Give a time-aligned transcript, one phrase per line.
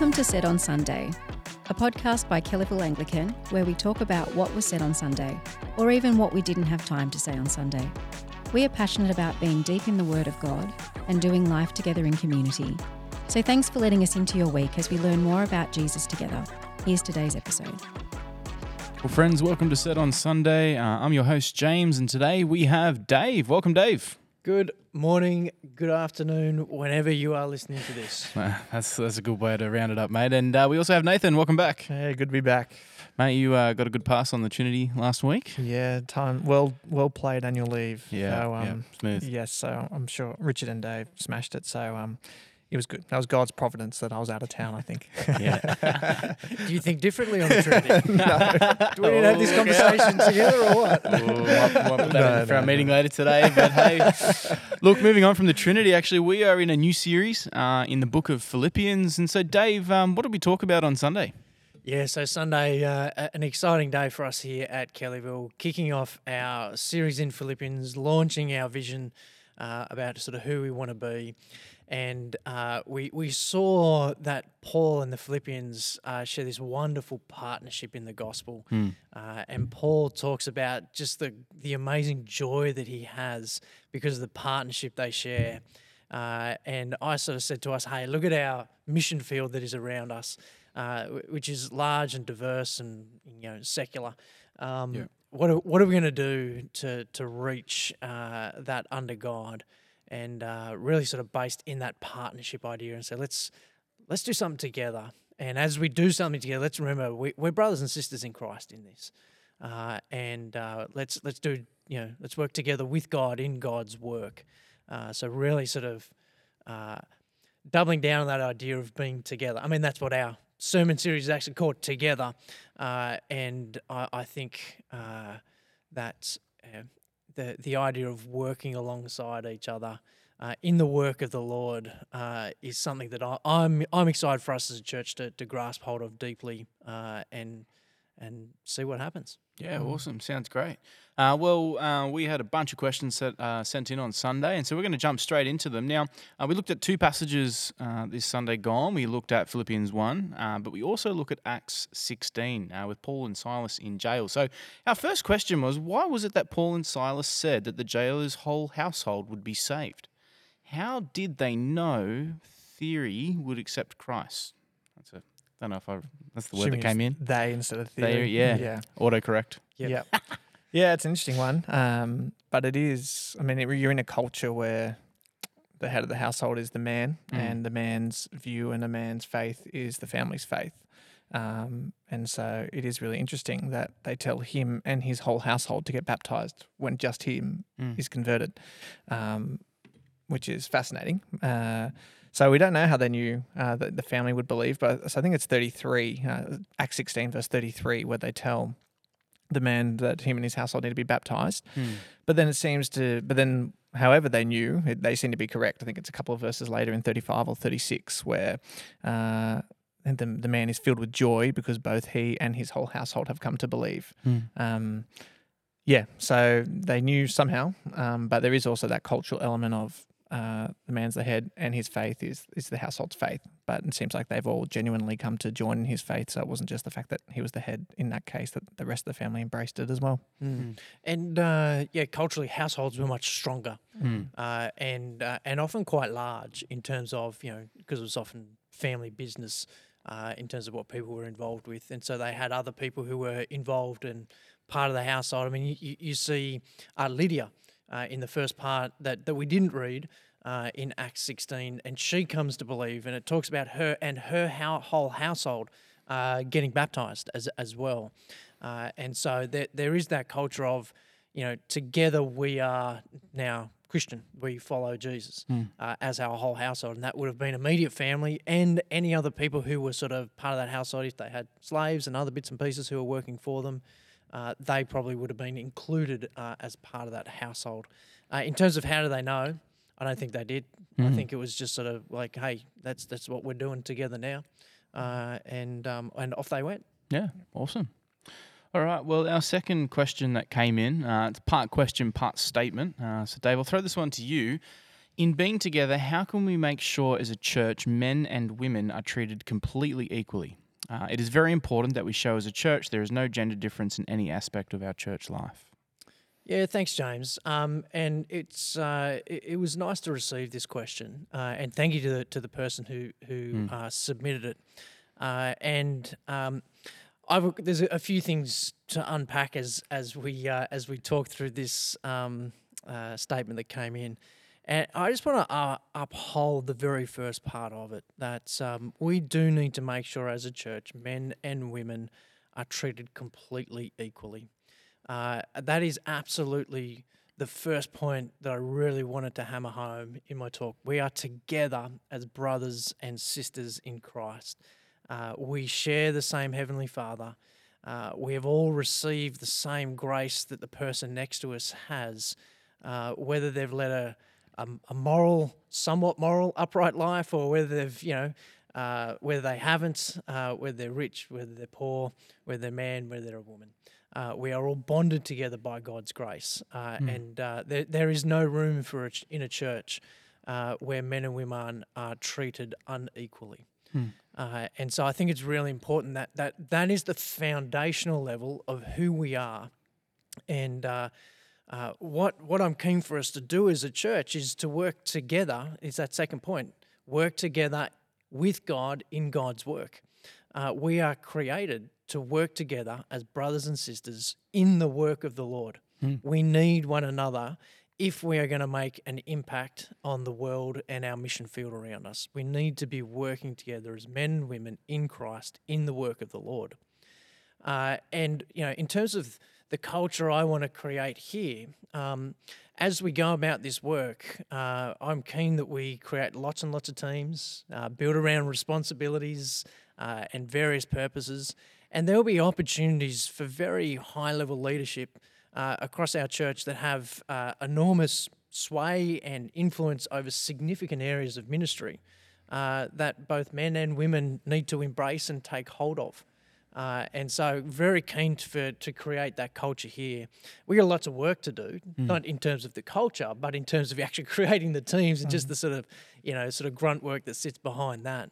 [0.00, 1.10] Welcome to Said on Sunday,
[1.68, 5.38] a podcast by Kellyville Anglican where we talk about what was said on Sunday,
[5.76, 7.86] or even what we didn't have time to say on Sunday.
[8.54, 10.72] We are passionate about being deep in the Word of God
[11.08, 12.78] and doing life together in community.
[13.28, 16.42] So thanks for letting us into your week as we learn more about Jesus together.
[16.86, 17.78] Here's today's episode.
[19.04, 20.78] Well, friends, welcome to Said on Sunday.
[20.78, 23.50] Uh, I'm your host, James, and today we have Dave.
[23.50, 24.18] Welcome, Dave.
[24.42, 28.26] Good morning, good afternoon, whenever you are listening to this.
[28.34, 30.32] That's, that's a good way to round it up, mate.
[30.32, 31.36] And uh, we also have Nathan.
[31.36, 31.82] Welcome back.
[31.82, 32.72] Hey, good to be back.
[33.18, 35.52] Mate, you uh, got a good pass on the Trinity last week.
[35.58, 38.06] Yeah, time well well played annual leave.
[38.10, 39.24] Yeah, so, yeah, um, smooth.
[39.24, 41.66] Yes, so I'm sure Richard and Dave smashed it.
[41.66, 42.16] So um,
[42.70, 43.04] it was good.
[43.08, 44.74] That was God's providence that I was out of town.
[44.74, 45.08] I think.
[45.40, 46.34] Yeah.
[46.66, 47.88] Do you think differently on the Trinity?
[48.96, 51.04] Do we need to have this conversation together or what?
[51.04, 53.50] We'll, we'll put that No, for our no, meeting later today.
[53.54, 54.12] But hey,
[54.82, 58.00] look, moving on from the Trinity, actually, we are in a new series uh, in
[58.00, 59.18] the book of Philippians.
[59.18, 61.32] And so, Dave, um, what did we talk about on Sunday?
[61.82, 66.76] Yeah, so Sunday, uh, an exciting day for us here at Kellyville, kicking off our
[66.76, 69.12] series in Philippians, launching our vision
[69.56, 71.34] uh, about sort of who we want to be.
[71.90, 77.96] And uh, we, we saw that Paul and the Philippians uh, share this wonderful partnership
[77.96, 78.64] in the gospel.
[79.12, 84.20] Uh, and Paul talks about just the, the amazing joy that he has because of
[84.20, 85.60] the partnership they share.
[86.12, 89.62] Uh, and I sort of said to us, hey, look at our mission field that
[89.64, 90.36] is around us,
[90.76, 93.06] uh, which is large and diverse and
[93.40, 94.14] you know secular.
[94.60, 95.04] Um, Yeah.
[95.32, 99.62] What are, what are we going to do to to reach uh, that under God,
[100.10, 103.50] and uh, really sort of based in that partnership idea, and say let's
[104.08, 105.10] let's do something together.
[105.38, 108.72] And as we do something together, let's remember we, we're brothers and sisters in Christ
[108.72, 109.12] in this,
[109.60, 113.98] uh, and uh, let's let's do you know let's work together with God in God's
[113.98, 114.44] work.
[114.88, 116.10] Uh, so really, sort of
[116.66, 116.96] uh,
[117.70, 119.60] doubling down on that idea of being together.
[119.62, 122.34] I mean, that's what our sermon series is actually called, Together.
[122.78, 124.82] Uh, and I, I think
[125.92, 126.36] that
[127.40, 130.00] the the idea of working alongside each other.
[130.38, 134.40] Uh, in the work of the Lord uh, is something that I, I'm I'm excited
[134.40, 137.66] for us as a church to, to grasp hold of deeply uh, and
[138.20, 139.38] and see what happens.
[139.58, 140.20] Yeah, awesome.
[140.20, 140.76] Sounds great.
[141.18, 144.56] Uh, well, uh, we had a bunch of questions that, uh, sent in on Sunday,
[144.56, 145.86] and so we're going to jump straight into them.
[145.86, 146.06] Now,
[146.38, 148.94] uh, we looked at two passages uh, this Sunday gone.
[148.94, 153.02] We looked at Philippians 1, uh, but we also look at Acts 16 uh, with
[153.02, 154.28] Paul and Silas in jail.
[154.28, 154.48] So,
[154.86, 158.36] our first question was why was it that Paul and Silas said that the jailer's
[158.36, 160.08] whole household would be saved?
[160.64, 162.34] How did they know
[162.78, 164.54] theory would accept Christ?
[164.96, 165.22] That's a
[165.60, 165.98] don't know if I
[166.34, 167.16] that's the word that came in.
[167.20, 168.80] They instead of They, yeah, Yeah.
[168.98, 169.58] autocorrect.
[169.76, 169.90] Yep.
[169.90, 170.18] Yeah.
[170.72, 171.64] yeah, it's an interesting one.
[171.68, 173.36] Um, but it is.
[173.38, 174.96] I mean, it, you're in a culture where
[175.80, 177.38] the head of the household is the man, Mm.
[177.38, 180.72] and the man's view and a man's faith is the family's faith.
[181.32, 185.86] Um, and so it is really interesting that they tell him and his whole household
[185.86, 187.98] to get baptized when just him Mm.
[187.98, 188.58] is converted,
[189.08, 189.60] um,
[190.26, 191.22] which is fascinating.
[191.42, 191.90] Uh,
[192.32, 195.18] so we don't know how they knew uh, that the family would believe, but so
[195.18, 196.42] I think it's 33, uh,
[196.78, 198.74] Acts 16, verse 33, where they tell
[199.50, 201.64] the man that him and his household need to be baptized.
[201.74, 201.94] Hmm.
[202.26, 205.48] But then it seems to, but then, however they knew, it, they seem to be
[205.48, 205.82] correct.
[205.82, 208.60] I think it's a couple of verses later in 35 or 36 where
[209.02, 209.62] uh,
[210.04, 213.28] and the, the man is filled with joy because both he and his whole household
[213.28, 214.14] have come to believe.
[214.24, 214.38] Hmm.
[214.56, 215.04] Um,
[215.84, 220.68] yeah, so they knew somehow, um, but there is also that cultural element of uh,
[220.86, 223.40] the man's the head and his faith is is the household's faith.
[223.66, 226.30] But it seems like they've all genuinely come to join in his faith.
[226.30, 228.62] So it wasn't just the fact that he was the head in that case; that
[228.76, 230.20] the rest of the family embraced it as well.
[230.42, 230.78] Mm.
[231.04, 234.22] And uh, yeah, culturally, households were much stronger Hmm.
[234.38, 238.16] uh, and uh, and often quite large in terms of you know because it was
[238.16, 239.66] often family business
[240.06, 243.02] uh, in terms of what people were involved with, and so they had other people
[243.04, 244.26] who were involved and
[244.68, 245.46] part of the household.
[245.46, 246.60] I mean, you, you- you see
[246.96, 247.50] uh, Lydia
[247.90, 250.08] uh, in the first part that that we didn't read.
[250.42, 254.18] Uh, in Acts 16, and she comes to believe, and it talks about her and
[254.18, 255.68] her whole household
[256.08, 258.10] uh, getting baptized as as well.
[258.62, 260.94] Uh, and so there, there is that culture of,
[261.34, 263.02] you know, together we are
[263.34, 264.22] now Christian.
[264.40, 265.44] We follow Jesus
[265.78, 266.94] uh, as our whole household.
[266.94, 270.34] And that would have been immediate family and any other people who were sort of
[270.36, 271.06] part of that household.
[271.06, 273.82] If they had slaves and other bits and pieces who were working for them,
[274.32, 277.86] uh, they probably would have been included uh, as part of that household.
[278.32, 279.58] Uh, in terms of how do they know,
[279.98, 280.64] I don't think they did.
[280.98, 284.18] I think it was just sort of like, hey, that's that's what we're doing together
[284.18, 284.44] now,
[284.92, 286.84] uh, and um, and off they went.
[287.10, 287.88] Yeah, awesome.
[288.72, 289.04] All right.
[289.04, 293.00] Well, our second question that came in, uh, it's part question, part statement.
[293.02, 294.60] Uh, so, Dave, I'll throw this one to you.
[295.16, 299.02] In being together, how can we make sure as a church men and women are
[299.02, 300.56] treated completely equally?
[300.90, 303.54] Uh, it is very important that we show as a church there is no gender
[303.54, 305.70] difference in any aspect of our church life.
[306.44, 307.38] Yeah, thanks, James.
[307.44, 311.94] Um, and it's uh, it, it, was nice to receive this question, uh, and thank
[311.94, 313.72] you to the to the person who who mm.
[313.72, 314.56] uh, submitted it.
[315.20, 316.62] Uh, and um,
[317.28, 321.50] I've, there's a few things to unpack as as we uh, as we talk through
[321.50, 322.52] this um,
[322.84, 324.18] uh, statement that came in.
[324.64, 328.92] And I just want to uh, uphold the very first part of it that um,
[329.00, 332.10] we do need to make sure as a church, men and women
[332.56, 334.50] are treated completely equally.
[335.08, 337.04] Uh, that is absolutely
[337.40, 340.76] the first point that I really wanted to hammer home in my talk.
[340.84, 344.60] We are together as brothers and sisters in Christ.
[345.08, 347.36] Uh, we share the same Heavenly Father.
[347.82, 352.36] Uh, we have all received the same grace that the person next to us has,
[352.84, 354.16] uh, whether they've led a
[354.60, 358.32] a, a moral, somewhat moral, upright life, or whether they've, you know,
[358.74, 362.12] uh, whether they haven't, uh, whether they're rich, whether they're poor,
[362.44, 363.70] whether they're man, whether they're a woman.
[364.14, 367.14] Uh, we are all bonded together by God's grace, mm.
[367.14, 370.00] and uh, there, there is no room for a ch- in a church
[370.48, 373.66] uh, where men and women are treated unequally.
[373.96, 374.12] Mm.
[374.78, 378.84] and so I think it's really important that that that is the foundational level of
[378.84, 379.70] who we are,
[380.48, 380.86] and
[381.70, 385.04] uh, what what I'm keen for us to do as a church is to work
[385.04, 385.76] together.
[385.80, 386.74] Is that second point?
[387.06, 387.90] Work together
[388.30, 390.02] with God in God's work.
[390.54, 395.36] Uh, we are created to work together as brothers and sisters in the work of
[395.36, 395.78] the Lord.
[396.02, 396.20] Mm.
[396.24, 397.56] We need one another
[398.00, 401.72] if we are going to make an impact on the world and our mission field
[401.72, 402.28] around us.
[402.34, 406.20] We need to be working together as men and women in Christ in the work
[406.20, 406.74] of the Lord.
[407.64, 409.38] Uh, and you know, in terms of
[409.70, 411.68] the culture I want to create here.
[411.94, 412.34] Um,
[412.78, 416.88] as we go about this work, uh, I'm keen that we create lots and lots
[416.88, 419.64] of teams, uh, build around responsibilities
[419.98, 421.54] uh, and various purposes,
[421.90, 425.18] and there will be opportunities for very high level leadership
[425.54, 431.48] uh, across our church that have uh, enormous sway and influence over significant areas of
[431.48, 432.00] ministry.
[432.48, 436.24] Uh, that both men and women need to embrace and take hold of.
[436.74, 440.28] Uh, and so, very keen to, for, to create that culture here.
[440.66, 442.06] We got lots of work to do, mm.
[442.06, 445.28] not in terms of the culture, but in terms of actually creating the teams and
[445.28, 445.32] mm.
[445.32, 445.86] just the sort of,
[446.22, 448.30] you know, sort of grunt work that sits behind that.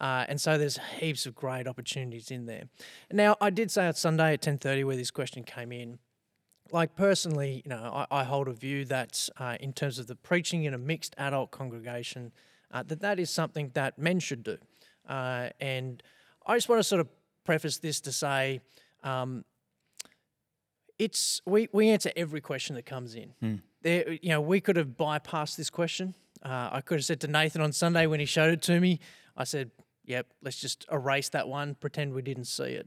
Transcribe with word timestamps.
Uh, 0.00 0.24
and 0.28 0.40
so 0.40 0.58
there's 0.58 0.78
heaps 0.98 1.26
of 1.26 1.34
great 1.34 1.68
opportunities 1.68 2.30
in 2.30 2.46
there. 2.46 2.64
Now, 3.12 3.36
I 3.40 3.50
did 3.50 3.70
say 3.70 3.86
on 3.86 3.94
Sunday 3.94 4.32
at 4.32 4.42
10:30 4.42 4.84
where 4.84 4.96
this 4.96 5.10
question 5.10 5.44
came 5.44 5.70
in. 5.70 5.98
Like 6.72 6.96
personally, 6.96 7.62
you 7.64 7.68
know, 7.68 8.06
I, 8.10 8.20
I 8.20 8.24
hold 8.24 8.48
a 8.48 8.52
view 8.52 8.86
that 8.86 9.28
uh, 9.38 9.56
in 9.60 9.72
terms 9.72 9.98
of 9.98 10.06
the 10.06 10.16
preaching 10.16 10.64
in 10.64 10.74
a 10.74 10.78
mixed 10.78 11.14
adult 11.18 11.50
congregation, 11.50 12.32
uh, 12.72 12.82
that 12.84 13.00
that 13.00 13.20
is 13.20 13.30
something 13.30 13.70
that 13.74 13.98
men 13.98 14.18
should 14.18 14.42
do. 14.42 14.56
Uh, 15.08 15.50
and 15.60 16.02
I 16.46 16.56
just 16.56 16.68
want 16.68 16.80
to 16.80 16.84
sort 16.84 17.00
of 17.00 17.08
preface 17.44 17.78
this 17.78 18.00
to 18.02 18.12
say 18.12 18.60
um, 19.02 19.44
it's 20.98 21.40
we, 21.46 21.68
we 21.72 21.90
answer 21.90 22.10
every 22.16 22.40
question 22.40 22.74
that 22.76 22.86
comes 22.86 23.14
in. 23.14 23.34
Mm. 23.42 23.60
There, 23.82 24.12
you 24.12 24.30
know, 24.30 24.40
we 24.40 24.60
could 24.60 24.76
have 24.76 24.88
bypassed 24.88 25.56
this 25.56 25.70
question. 25.70 26.14
Uh, 26.42 26.70
I 26.72 26.80
could 26.80 26.96
have 26.96 27.04
said 27.04 27.20
to 27.20 27.28
Nathan 27.28 27.60
on 27.60 27.72
Sunday 27.72 28.06
when 28.06 28.20
he 28.20 28.26
showed 28.26 28.52
it 28.52 28.62
to 28.62 28.80
me, 28.80 29.00
I 29.36 29.44
said, 29.44 29.70
"Yep, 30.06 30.26
let's 30.42 30.58
just 30.58 30.86
erase 30.90 31.28
that 31.30 31.48
one, 31.48 31.74
pretend 31.74 32.14
we 32.14 32.22
didn't 32.22 32.46
see 32.46 32.64
it." 32.64 32.86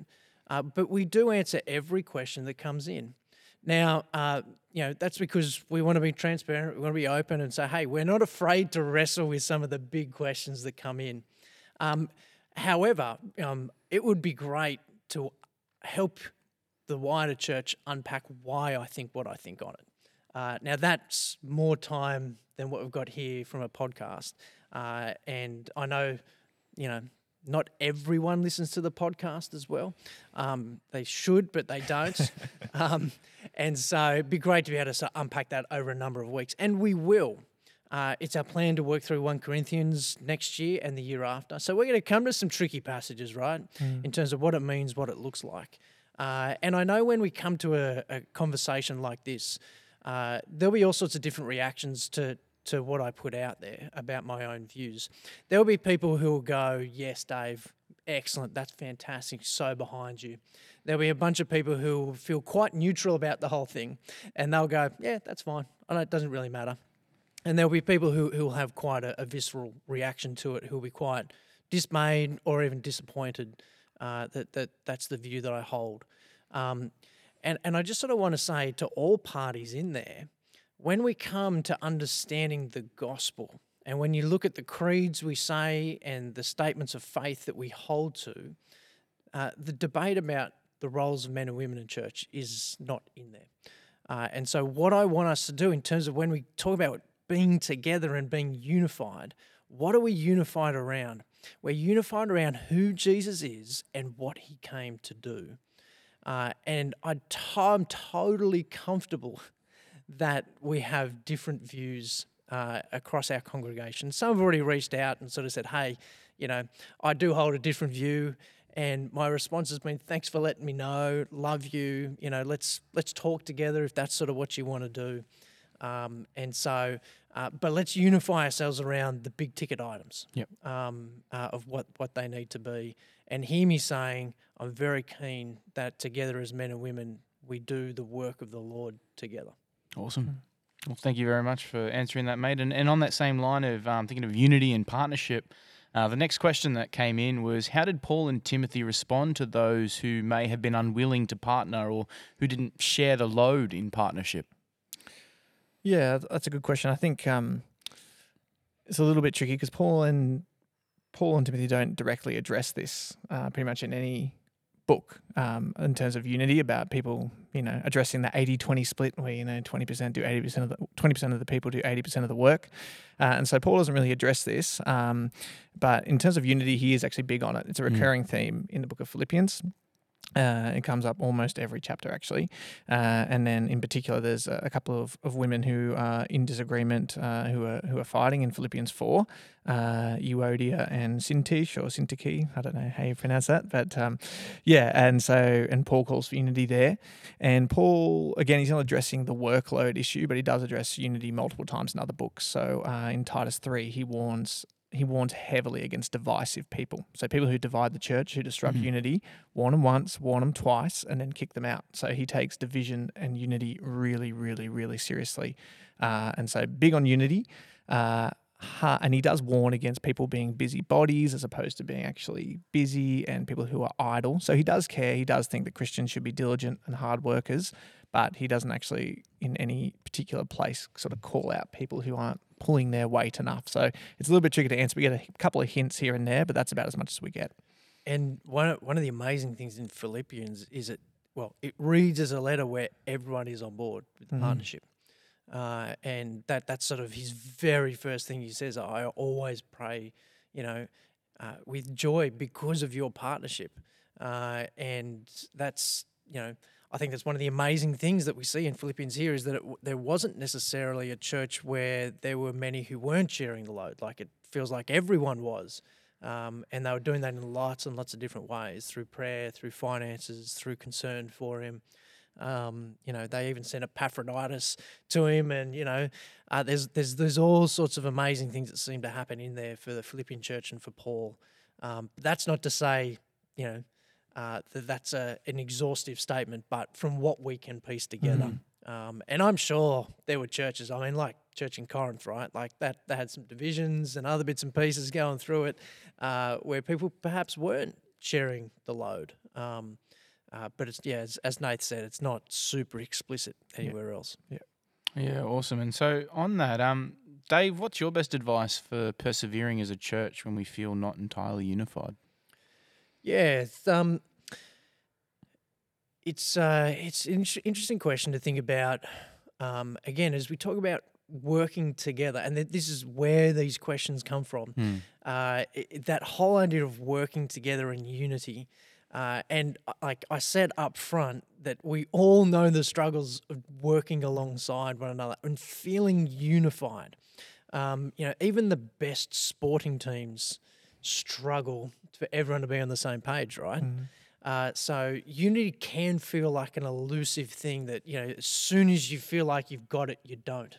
Uh, 0.49 0.61
but 0.61 0.89
we 0.89 1.05
do 1.05 1.31
answer 1.31 1.61
every 1.67 2.01
question 2.01 2.45
that 2.45 2.57
comes 2.57 2.87
in. 2.87 3.13
Now, 3.65 4.05
uh, 4.13 4.43
you 4.71 4.83
know, 4.83 4.93
that's 4.93 5.17
because 5.17 5.63
we 5.69 5.81
want 5.81 5.97
to 5.97 6.01
be 6.01 6.11
transparent. 6.11 6.77
We 6.77 6.81
want 6.81 6.93
to 6.93 6.95
be 6.95 7.07
open 7.07 7.41
and 7.41 7.53
say, 7.53 7.67
"Hey, 7.67 7.85
we're 7.85 8.05
not 8.05 8.21
afraid 8.21 8.71
to 8.71 8.83
wrestle 8.83 9.27
with 9.27 9.43
some 9.43 9.63
of 9.63 9.69
the 9.69 9.79
big 9.79 10.13
questions 10.13 10.63
that 10.63 10.77
come 10.77 10.99
in." 10.99 11.23
Um, 11.79 12.09
However, 12.57 13.17
um, 13.41 13.71
it 13.91 14.03
would 14.03 14.21
be 14.21 14.33
great 14.33 14.79
to 15.09 15.31
help 15.83 16.19
the 16.87 16.97
wider 16.97 17.35
church 17.35 17.75
unpack 17.85 18.23
why 18.43 18.75
I 18.75 18.85
think 18.85 19.11
what 19.13 19.27
I 19.27 19.35
think 19.35 19.61
on 19.61 19.75
it. 19.75 19.87
Uh, 20.33 20.57
now, 20.61 20.75
that's 20.75 21.37
more 21.43 21.77
time 21.77 22.37
than 22.57 22.69
what 22.69 22.81
we've 22.81 22.91
got 22.91 23.09
here 23.09 23.45
from 23.45 23.61
a 23.61 23.69
podcast. 23.69 24.33
Uh, 24.73 25.13
and 25.25 25.69
I 25.75 25.85
know, 25.85 26.17
you 26.75 26.87
know, 26.87 27.01
not 27.45 27.69
everyone 27.79 28.41
listens 28.41 28.71
to 28.71 28.81
the 28.81 28.91
podcast 28.91 29.53
as 29.53 29.69
well. 29.69 29.93
Um, 30.33 30.81
they 30.91 31.03
should, 31.03 31.51
but 31.51 31.67
they 31.67 31.81
don't. 31.81 32.19
um, 32.73 33.11
and 33.53 33.77
so 33.77 34.13
it'd 34.13 34.29
be 34.29 34.39
great 34.39 34.65
to 34.65 34.71
be 34.71 34.77
able 34.77 34.93
to 34.93 35.11
unpack 35.15 35.49
that 35.49 35.65
over 35.71 35.91
a 35.91 35.95
number 35.95 36.21
of 36.21 36.29
weeks. 36.29 36.55
And 36.59 36.79
we 36.79 36.93
will. 36.93 37.39
Uh, 37.91 38.15
it's 38.19 38.35
our 38.35 38.43
plan 38.43 38.75
to 38.75 38.83
work 38.83 39.03
through 39.03 39.21
1 39.21 39.39
Corinthians 39.39 40.17
next 40.21 40.59
year 40.59 40.79
and 40.81 40.97
the 40.97 41.01
year 41.01 41.23
after. 41.23 41.59
So 41.59 41.75
we're 41.75 41.85
going 41.85 41.95
to 41.95 42.01
come 42.01 42.25
to 42.25 42.33
some 42.33 42.49
tricky 42.49 42.81
passages, 42.81 43.35
right, 43.35 43.61
mm. 43.79 44.03
in 44.03 44.11
terms 44.11 44.33
of 44.33 44.41
what 44.41 44.53
it 44.53 44.59
means, 44.61 44.95
what 44.95 45.09
it 45.09 45.17
looks 45.17 45.43
like. 45.43 45.79
Uh, 46.19 46.55
and 46.61 46.75
I 46.75 46.83
know 46.83 47.03
when 47.03 47.21
we 47.21 47.29
come 47.29 47.57
to 47.59 47.75
a, 47.75 48.03
a 48.09 48.21
conversation 48.33 49.01
like 49.01 49.23
this, 49.23 49.59
uh, 50.03 50.39
there'll 50.47 50.73
be 50.73 50.83
all 50.83 50.93
sorts 50.93 51.15
of 51.15 51.21
different 51.21 51.47
reactions 51.47 52.09
to, 52.09 52.37
to 52.65 52.81
what 52.81 53.01
I 53.01 53.11
put 53.11 53.35
out 53.35 53.61
there 53.61 53.89
about 53.93 54.25
my 54.25 54.45
own 54.45 54.65
views. 54.65 55.09
There'll 55.49 55.65
be 55.65 55.77
people 55.77 56.17
who 56.17 56.31
will 56.31 56.41
go, 56.41 56.83
Yes, 56.85 57.23
Dave, 57.23 57.73
excellent, 58.07 58.53
that's 58.53 58.71
fantastic, 58.71 59.41
so 59.43 59.75
behind 59.75 60.23
you. 60.23 60.37
There'll 60.85 60.99
be 60.99 61.09
a 61.09 61.15
bunch 61.15 61.39
of 61.39 61.49
people 61.49 61.75
who 61.75 61.99
will 61.99 62.13
feel 62.13 62.41
quite 62.41 62.73
neutral 62.73 63.15
about 63.15 63.41
the 63.41 63.49
whole 63.49 63.65
thing, 63.65 63.97
and 64.35 64.53
they'll 64.53 64.67
go, 64.67 64.89
Yeah, 64.99 65.19
that's 65.23 65.41
fine. 65.41 65.65
I 65.87 65.93
know 65.93 65.99
it 66.01 66.09
doesn't 66.09 66.31
really 66.31 66.49
matter. 66.49 66.77
And 67.47 67.57
there'll 67.57 67.71
be 67.71 67.79
people 67.79 68.11
who, 68.11 68.29
who 68.31 68.43
will 68.43 68.51
have 68.51 68.75
quite 68.75 69.05
a, 69.05 69.21
a 69.21 69.23
visceral 69.23 69.73
reaction 69.87 70.35
to 70.35 70.57
it, 70.57 70.65
who'll 70.65 70.81
be 70.81 70.89
quite 70.89 71.31
dismayed 71.69 72.39
or 72.43 72.61
even 72.61 72.81
disappointed 72.81 73.63
uh, 74.01 74.27
that, 74.33 74.51
that 74.51 74.69
that's 74.83 75.07
the 75.07 75.15
view 75.15 75.39
that 75.39 75.53
I 75.53 75.61
hold. 75.61 76.03
Um, 76.51 76.91
and, 77.45 77.57
and 77.63 77.77
I 77.77 77.83
just 77.83 78.01
sort 78.01 78.11
of 78.11 78.19
want 78.19 78.33
to 78.33 78.37
say 78.37 78.73
to 78.73 78.87
all 78.87 79.17
parties 79.17 79.73
in 79.73 79.93
there, 79.93 80.27
when 80.75 81.03
we 81.03 81.13
come 81.13 81.63
to 81.63 81.77
understanding 81.81 82.67
the 82.71 82.81
gospel, 82.81 83.61
and 83.85 83.97
when 83.97 84.13
you 84.13 84.27
look 84.27 84.43
at 84.43 84.55
the 84.55 84.61
creeds 84.61 85.23
we 85.23 85.33
say 85.33 85.99
and 86.01 86.35
the 86.35 86.43
statements 86.43 86.95
of 86.95 87.01
faith 87.01 87.45
that 87.45 87.55
we 87.55 87.69
hold 87.69 88.15
to, 88.15 88.55
uh, 89.33 89.51
the 89.55 89.71
debate 89.71 90.17
about 90.17 90.51
the 90.81 90.89
roles 90.89 91.23
of 91.23 91.31
men 91.31 91.47
and 91.47 91.55
women 91.55 91.77
in 91.77 91.87
church 91.87 92.27
is 92.33 92.75
not 92.77 93.03
in 93.15 93.31
there. 93.31 93.47
Uh, 94.09 94.27
and 94.33 94.49
so, 94.49 94.65
what 94.65 94.91
I 94.91 95.05
want 95.05 95.29
us 95.29 95.45
to 95.45 95.53
do 95.53 95.71
in 95.71 95.81
terms 95.81 96.09
of 96.09 96.15
when 96.15 96.29
we 96.29 96.43
talk 96.57 96.73
about 96.73 97.01
being 97.27 97.59
together 97.59 98.15
and 98.15 98.29
being 98.29 98.55
unified. 98.55 99.33
What 99.67 99.95
are 99.95 99.99
we 99.99 100.11
unified 100.11 100.75
around? 100.75 101.23
We're 101.61 101.71
unified 101.71 102.29
around 102.29 102.55
who 102.69 102.93
Jesus 102.93 103.41
is 103.41 103.83
and 103.93 104.13
what 104.17 104.37
he 104.37 104.57
came 104.61 104.99
to 105.03 105.13
do. 105.13 105.57
Uh, 106.25 106.51
and 106.65 106.93
I 107.03 107.15
t- 107.29 107.39
I'm 107.55 107.85
totally 107.85 108.63
comfortable 108.63 109.41
that 110.09 110.45
we 110.61 110.81
have 110.81 111.25
different 111.25 111.63
views 111.63 112.25
uh, 112.49 112.81
across 112.91 113.31
our 113.31 113.41
congregation. 113.41 114.11
Some 114.11 114.29
have 114.29 114.41
already 114.41 114.61
reached 114.61 114.93
out 114.93 115.19
and 115.21 115.31
sort 115.31 115.45
of 115.45 115.51
said, 115.51 115.67
"Hey, 115.67 115.97
you 116.37 116.47
know, 116.47 116.63
I 117.01 117.13
do 117.13 117.33
hold 117.33 117.55
a 117.55 117.59
different 117.59 117.93
view." 117.93 118.35
And 118.73 119.11
my 119.11 119.27
response 119.27 119.69
has 119.69 119.79
been, 119.79 119.97
"Thanks 119.97 120.29
for 120.29 120.39
letting 120.39 120.65
me 120.65 120.73
know. 120.73 121.25
Love 121.31 121.67
you. 121.67 122.17
You 122.19 122.29
know, 122.29 122.43
let's 122.43 122.81
let's 122.93 123.13
talk 123.13 123.43
together 123.43 123.83
if 123.83 123.93
that's 123.93 124.13
sort 124.13 124.29
of 124.29 124.35
what 124.35 124.57
you 124.57 124.65
want 124.65 124.83
to 124.83 124.89
do." 124.89 125.23
Um, 125.81 126.27
and 126.35 126.55
so, 126.55 126.99
uh, 127.35 127.49
but 127.51 127.71
let's 127.71 127.95
unify 127.95 128.45
ourselves 128.45 128.81
around 128.81 129.23
the 129.23 129.29
big 129.29 129.55
ticket 129.55 129.79
items 129.79 130.27
Yep. 130.33 130.49
um, 130.65 131.11
uh, 131.31 131.49
of 131.53 131.67
what, 131.67 131.85
what 131.97 132.15
they 132.15 132.27
need 132.27 132.49
to 132.51 132.59
be. 132.59 132.95
And 133.27 133.45
hear 133.45 133.67
me 133.67 133.77
saying, 133.77 134.33
I'm 134.59 134.71
very 134.71 135.03
keen 135.03 135.59
that 135.75 135.99
together 135.99 136.39
as 136.39 136.53
men 136.53 136.71
and 136.71 136.81
women, 136.81 137.19
we 137.47 137.59
do 137.59 137.93
the 137.93 138.03
work 138.03 138.41
of 138.41 138.51
the 138.51 138.59
Lord 138.59 138.95
together. 139.15 139.51
Awesome. 139.95 140.41
Well, 140.87 140.97
thank 140.99 141.17
you 141.17 141.25
very 141.25 141.43
much 141.43 141.65
for 141.65 141.89
answering 141.89 142.25
that, 142.25 142.39
mate. 142.39 142.59
And, 142.59 142.71
and 142.73 142.89
on 142.89 142.99
that 142.99 143.13
same 143.13 143.39
line 143.39 143.63
of 143.63 143.87
um, 143.87 144.07
thinking 144.07 144.23
of 144.23 144.35
unity 144.35 144.73
and 144.73 144.85
partnership, 144.87 145.53
uh, 145.93 146.07
the 146.07 146.15
next 146.15 146.37
question 146.37 146.73
that 146.73 146.91
came 146.91 147.17
in 147.19 147.43
was 147.43 147.69
How 147.69 147.83
did 147.85 148.01
Paul 148.01 148.29
and 148.29 148.43
Timothy 148.43 148.83
respond 148.83 149.35
to 149.37 149.45
those 149.45 149.97
who 149.97 150.21
may 150.23 150.47
have 150.47 150.61
been 150.61 150.75
unwilling 150.75 151.27
to 151.27 151.35
partner 151.35 151.89
or 151.89 152.07
who 152.39 152.47
didn't 152.47 152.81
share 152.81 153.17
the 153.17 153.27
load 153.27 153.73
in 153.73 153.91
partnership? 153.91 154.45
Yeah, 155.87 156.17
that's 156.29 156.47
a 156.47 156.49
good 156.49 156.63
question. 156.63 156.91
I 156.91 156.95
think 156.95 157.25
um, 157.27 157.63
it's 158.87 158.99
a 158.99 159.03
little 159.03 159.21
bit 159.21 159.33
tricky 159.33 159.53
because 159.53 159.69
Paul 159.69 160.03
and 160.03 160.43
Paul 161.13 161.37
and 161.37 161.45
Timothy 161.45 161.65
don't 161.67 161.95
directly 161.95 162.35
address 162.35 162.73
this 162.73 163.15
uh, 163.29 163.49
pretty 163.51 163.63
much 163.63 163.83
in 163.83 163.93
any 163.93 164.33
book 164.85 165.21
um, 165.37 165.73
in 165.79 165.95
terms 165.95 166.15
of 166.17 166.25
unity 166.25 166.59
about 166.59 166.89
people, 166.89 167.31
you 167.53 167.61
know, 167.61 167.81
addressing 167.85 168.21
the 168.21 168.29
80-20 168.29 168.85
split 168.87 169.13
where, 169.17 169.31
you 169.31 169.45
know, 169.45 169.61
20% 169.61 170.11
do 170.13 170.23
80% 170.23 170.63
of 170.63 170.69
the 170.69 170.77
20% 170.97 171.31
of 171.33 171.39
the 171.39 171.45
people 171.45 171.71
do 171.71 171.81
80% 171.81 172.17
of 172.23 172.27
the 172.27 172.35
work. 172.35 172.69
Uh, 173.19 173.23
and 173.37 173.47
so 173.47 173.57
Paul 173.59 173.77
doesn't 173.77 173.93
really 173.93 174.11
address 174.11 174.43
this. 174.43 174.81
Um, 174.85 175.31
but 175.79 176.05
in 176.07 176.17
terms 176.19 176.35
of 176.37 176.45
unity, 176.45 176.75
he 176.77 176.93
is 176.93 177.03
actually 177.05 177.23
big 177.23 177.43
on 177.43 177.55
it. 177.55 177.65
It's 177.69 177.79
a 177.79 177.83
Mm. 177.83 177.93
recurring 177.93 178.23
theme 178.25 178.67
in 178.69 178.81
the 178.81 178.87
book 178.87 178.99
of 178.99 179.07
Philippians. 179.09 179.61
Uh, 180.35 180.73
it 180.75 180.83
comes 180.83 181.05
up 181.05 181.17
almost 181.19 181.57
every 181.57 181.79
chapter, 181.79 182.11
actually. 182.11 182.49
Uh, 182.89 183.25
and 183.29 183.47
then, 183.47 183.69
in 183.69 183.79
particular, 183.79 184.19
there's 184.19 184.45
a, 184.47 184.69
couple 184.69 185.01
of, 185.01 185.17
of 185.23 185.35
women 185.35 185.63
who 185.63 185.95
are 185.95 186.25
in 186.29 186.45
disagreement, 186.45 187.17
uh, 187.17 187.45
who 187.45 187.65
are 187.65 187.79
who 187.89 187.97
are 187.97 188.03
fighting 188.03 188.41
in 188.41 188.51
Philippians 188.51 188.91
four, 188.91 189.25
uh, 189.65 190.17
Euodia 190.19 190.91
and 190.91 191.21
Sintish 191.21 191.77
or 191.77 191.87
Syntyche. 191.87 192.49
I 192.55 192.61
don't 192.61 192.75
know 192.75 192.91
how 192.95 193.05
you 193.05 193.15
pronounce 193.15 193.47
that, 193.47 193.69
but 193.69 193.97
um, 193.97 194.19
yeah. 194.63 194.91
And 194.93 195.23
so, 195.23 195.65
and 195.69 195.85
Paul 195.85 196.03
calls 196.03 196.27
for 196.27 196.35
unity 196.35 196.65
there. 196.65 196.97
And 197.39 197.69
Paul, 197.69 198.35
again, 198.37 198.59
he's 198.59 198.69
not 198.69 198.79
addressing 198.79 199.25
the 199.25 199.35
workload 199.35 199.97
issue, 199.97 200.27
but 200.27 200.35
he 200.35 200.43
does 200.43 200.61
address 200.61 200.97
unity 200.97 201.31
multiple 201.31 201.65
times 201.65 201.93
in 201.93 202.01
other 202.01 202.13
books. 202.13 202.45
So, 202.45 202.83
uh, 202.85 203.09
in 203.09 203.23
Titus 203.23 203.59
three, 203.59 203.89
he 203.89 204.03
warns 204.03 204.65
he 204.97 205.03
warns 205.03 205.33
heavily 205.33 205.83
against 205.83 206.11
divisive 206.11 206.69
people. 206.69 207.07
So 207.15 207.27
people 207.27 207.47
who 207.47 207.57
divide 207.57 207.93
the 207.93 207.99
church, 207.99 208.35
who 208.35 208.43
disrupt 208.43 208.77
Mhm. 208.77 208.83
unity, 208.83 209.21
warn 209.53 209.71
them 209.71 209.83
once, 209.83 210.19
warn 210.19 210.41
them 210.41 210.53
twice, 210.53 211.03
and 211.03 211.21
then 211.21 211.31
kick 211.33 211.53
them 211.53 211.65
out. 211.65 211.85
So 211.93 212.13
he 212.13 212.25
takes 212.25 212.57
division 212.57 213.09
and 213.15 213.37
unity 213.37 213.79
really, 213.81 214.31
really, 214.31 214.67
really 214.69 214.97
seriously. 214.97 215.55
Uh, 215.99 216.31
and 216.37 216.49
so 216.49 216.65
big 216.65 216.93
on 216.93 217.05
unity. 217.05 217.45
Uh, 217.87 218.31
ha- 218.59 218.97
and 219.01 219.13
he 219.13 219.21
does 219.21 219.41
warn 219.41 219.73
against 219.73 220.01
people 220.01 220.27
being 220.27 220.53
busy 220.53 220.81
bodies 220.81 221.33
as 221.33 221.43
opposed 221.43 221.77
to 221.77 221.83
being 221.83 222.03
actually 222.03 222.59
busy 222.71 223.27
and 223.27 223.47
people 223.47 223.65
who 223.65 223.83
are 223.83 223.91
idle. 223.99 224.39
So 224.39 224.55
he 224.55 224.63
does 224.63 224.87
care. 224.87 225.15
He 225.15 225.25
does 225.25 225.47
think 225.47 225.65
that 225.65 225.73
Christians 225.73 226.11
should 226.11 226.23
be 226.23 226.31
diligent 226.31 226.79
and 226.85 226.95
hard 226.95 227.23
workers, 227.23 227.71
but 228.11 228.37
he 228.37 228.47
doesn't 228.47 228.71
actually, 228.71 229.23
in 229.41 229.55
any 229.57 229.93
particular 230.03 230.43
place, 230.45 230.87
sort 230.97 231.13
of 231.13 231.21
call 231.21 231.51
out 231.51 231.71
people 231.71 232.01
who 232.01 232.15
aren't 232.15 232.41
pulling 232.59 232.89
their 232.91 233.07
weight 233.07 233.39
enough. 233.39 233.67
So 233.67 233.91
it's 234.17 234.27
a 234.27 234.31
little 234.31 234.41
bit 234.41 234.51
tricky 234.53 234.69
to 234.69 234.77
answer. 234.77 234.93
We 234.95 235.03
get 235.03 235.13
a 235.13 235.21
couple 235.37 235.61
of 235.61 235.69
hints 235.69 235.97
here 235.99 236.15
and 236.15 236.27
there, 236.27 236.43
but 236.45 236.55
that's 236.55 236.71
about 236.71 236.87
as 236.87 236.97
much 236.97 237.11
as 237.11 237.21
we 237.21 237.29
get. 237.29 237.51
And 238.05 238.39
one 238.45 238.69
of, 238.69 238.81
one 238.81 238.97
of 238.97 239.03
the 239.03 239.09
amazing 239.09 239.55
things 239.57 239.77
in 239.77 239.87
Philippians 239.89 240.67
is 240.71 240.89
it, 240.89 240.99
well, 241.35 241.53
it 241.61 241.75
reads 241.77 242.19
as 242.19 242.31
a 242.31 242.41
letter 242.41 242.65
where 242.65 242.87
everyone 243.05 243.47
is 243.47 243.61
on 243.61 243.75
board 243.75 244.05
with 244.19 244.29
the 244.29 244.37
Mhm. 244.37 244.41
partnership. 244.41 244.83
Uh, 245.51 245.93
and 246.03 246.43
that 246.47 246.67
that's 246.67 246.85
sort 246.85 246.99
of 246.99 247.13
his 247.13 247.31
very 247.31 247.93
first 247.93 248.27
thing 248.27 248.41
he 248.41 248.49
says. 248.49 248.77
I 248.77 249.05
always 249.05 249.61
pray, 249.61 250.13
you 250.53 250.63
know, 250.63 250.87
uh, 251.39 251.55
with 251.65 251.95
joy 251.95 252.29
because 252.29 252.83
of 252.83 252.93
your 252.93 253.11
partnership. 253.11 253.79
Uh, 254.19 254.65
and 254.77 255.29
that's, 255.55 256.05
you 256.29 256.39
know, 256.39 256.55
I 256.91 256.97
think 256.97 257.11
that's 257.11 257.25
one 257.25 257.35
of 257.35 257.39
the 257.39 257.47
amazing 257.47 257.95
things 257.95 258.25
that 258.25 258.35
we 258.35 258.43
see 258.43 258.65
in 258.65 258.73
Philippians 258.73 259.15
here 259.15 259.33
is 259.33 259.43
that 259.43 259.55
it, 259.55 259.61
there 259.83 259.97
wasn't 259.97 260.37
necessarily 260.37 261.11
a 261.11 261.15
church 261.15 261.63
where 261.63 262.11
there 262.11 262.37
were 262.37 262.53
many 262.53 262.83
who 262.83 262.97
weren't 262.97 263.31
sharing 263.31 263.65
the 263.65 263.71
load. 263.73 264.01
Like 264.01 264.19
it 264.19 264.29
feels 264.51 264.71
like 264.71 264.89
everyone 264.89 265.41
was. 265.41 265.81
Um, 266.21 266.65
and 266.71 266.85
they 266.85 266.91
were 266.91 266.99
doing 266.99 267.21
that 267.21 267.35
in 267.35 267.41
lots 267.41 267.85
and 267.85 267.95
lots 267.95 268.13
of 268.13 268.19
different 268.19 268.49
ways 268.49 268.87
through 268.87 269.05
prayer, 269.05 269.51
through 269.51 269.71
finances, 269.71 270.53
through 270.53 270.77
concern 270.77 271.29
for 271.29 271.61
him. 271.61 271.81
Um, 272.39 272.95
you 273.05 273.13
know, 273.13 273.27
they 273.27 273.49
even 273.49 273.63
sent 273.63 273.83
Epaphroditus 273.83 274.77
to 275.09 275.25
him, 275.25 275.51
and 275.51 275.73
you 275.75 275.85
know, 275.85 276.09
uh, 276.51 276.63
there's 276.63 276.87
there's 276.89 277.15
there's 277.15 277.37
all 277.37 277.67
sorts 277.67 277.97
of 277.97 278.05
amazing 278.05 278.51
things 278.51 278.69
that 278.69 278.77
seem 278.77 279.01
to 279.01 279.09
happen 279.09 279.39
in 279.39 279.55
there 279.55 279.75
for 279.75 279.93
the 279.93 280.03
Philippian 280.03 280.41
church 280.41 280.71
and 280.71 280.81
for 280.81 280.91
Paul. 280.91 281.37
Um, 281.81 282.09
that's 282.17 282.47
not 282.47 282.63
to 282.63 282.69
say, 282.69 283.17
you 283.55 283.65
know, 283.65 283.83
uh, 284.35 284.61
that 284.71 284.87
that's 284.87 285.13
a, 285.13 285.37
an 285.47 285.59
exhaustive 285.59 286.19
statement, 286.19 286.65
but 286.69 286.95
from 286.95 287.19
what 287.19 287.41
we 287.41 287.57
can 287.57 287.81
piece 287.81 288.07
together, 288.07 288.51
um, 288.85 289.21
and 289.27 289.41
I'm 289.41 289.57
sure 289.57 290.07
there 290.25 290.39
were 290.39 290.47
churches. 290.47 290.89
I 290.89 291.05
mean, 291.05 291.15
like 291.15 291.35
church 291.55 291.77
in 291.77 291.87
Corinth, 291.87 292.25
right? 292.25 292.53
Like 292.53 292.77
that, 292.79 292.97
they 293.07 293.15
had 293.15 293.29
some 293.29 293.43
divisions 293.43 294.15
and 294.15 294.25
other 294.25 294.43
bits 294.43 294.63
and 294.63 294.73
pieces 294.73 295.11
going 295.11 295.39
through 295.39 295.65
it, 295.65 295.77
uh, 296.19 296.57
where 296.57 296.81
people 296.81 297.09
perhaps 297.09 297.57
weren't 297.57 297.97
sharing 298.19 298.71
the 298.85 298.93
load. 298.93 299.33
Um, 299.55 299.97
uh, 300.53 300.69
but 300.77 300.87
it's 300.87 300.99
yeah, 301.03 301.17
as, 301.17 301.37
as 301.43 301.59
Nath 301.61 301.81
said, 301.81 302.03
it's 302.03 302.21
not 302.21 302.43
super 302.49 302.99
explicit 302.99 303.55
anywhere 303.75 304.11
else. 304.11 304.37
Yeah, 304.49 304.57
Yeah, 305.15 305.43
awesome. 305.43 305.79
And 305.79 305.93
so 305.93 306.25
on 306.31 306.57
that, 306.57 306.79
um, 306.81 307.13
Dave, 307.49 307.79
what's 307.79 307.99
your 307.99 308.11
best 308.11 308.33
advice 308.33 308.77
for 308.77 309.11
persevering 309.13 309.79
as 309.81 309.89
a 309.89 309.95
church 309.95 310.43
when 310.45 310.55
we 310.55 310.63
feel 310.63 310.95
not 310.95 311.17
entirely 311.17 311.65
unified? 311.65 312.15
Yeah, 313.23 313.59
it's, 313.61 313.87
um, 313.87 314.21
it's 316.23 316.57
uh, 316.57 316.93
it's 316.97 317.25
an 317.25 317.33
inter- 317.35 317.61
interesting 317.63 317.99
question 317.99 318.33
to 318.33 318.39
think 318.39 318.57
about. 318.57 319.01
Um, 319.59 319.97
again, 320.05 320.33
as 320.33 320.49
we 320.49 320.57
talk 320.57 320.77
about 320.77 321.03
working 321.29 321.93
together, 321.93 322.39
and 322.39 322.55
th- 322.55 322.69
this 322.69 322.89
is 322.89 323.05
where 323.05 323.53
these 323.53 323.77
questions 323.77 324.23
come 324.23 324.43
from. 324.43 324.73
uh, 325.25 325.29
i- 325.29 325.67
i- 325.75 325.97
that 326.05 326.23
whole 326.23 326.57
idea 326.57 326.83
of 326.85 326.99
working 326.99 327.47
together 327.47 327.91
in 327.91 328.05
unity. 328.05 328.67
Uh, 329.13 329.41
and 329.49 329.77
uh, 329.87 329.93
like 330.01 330.25
I 330.29 330.39
said 330.39 330.71
up 330.77 330.97
front, 330.97 331.43
that 331.61 331.77
we 331.83 332.07
all 332.11 332.45
know 332.45 332.69
the 332.69 332.83
struggles 332.83 333.41
of 333.49 333.63
working 333.81 334.23
alongside 334.23 334.99
one 334.99 335.09
another 335.09 335.35
and 335.43 335.59
feeling 335.59 336.27
unified. 336.29 337.15
Um, 337.73 338.13
you 338.17 338.25
know, 338.25 338.33
even 338.39 338.69
the 338.69 338.77
best 338.77 339.33
sporting 339.33 339.97
teams 339.99 340.59
struggle 341.01 341.91
for 342.17 342.27
everyone 342.33 342.61
to 342.61 342.67
be 342.67 342.79
on 342.79 342.89
the 342.89 342.97
same 342.97 343.21
page, 343.21 343.57
right? 343.57 343.83
Uh, 344.43 344.71
so 344.75 345.19
unity 345.25 345.71
can 345.71 346.19
feel 346.19 346.51
like 346.51 346.77
an 346.77 346.85
elusive 346.85 347.49
thing 347.49 347.85
that 347.87 348.07
you 348.07 348.19
know, 348.19 348.33
as 348.37 348.45
soon 348.45 348.89
as 348.89 349.11
you 349.11 349.19
feel 349.19 349.45
like 349.45 349.71
you've 349.71 349.89
got 349.89 350.09
it, 350.09 350.19
you 350.23 350.35
don't. 350.35 350.77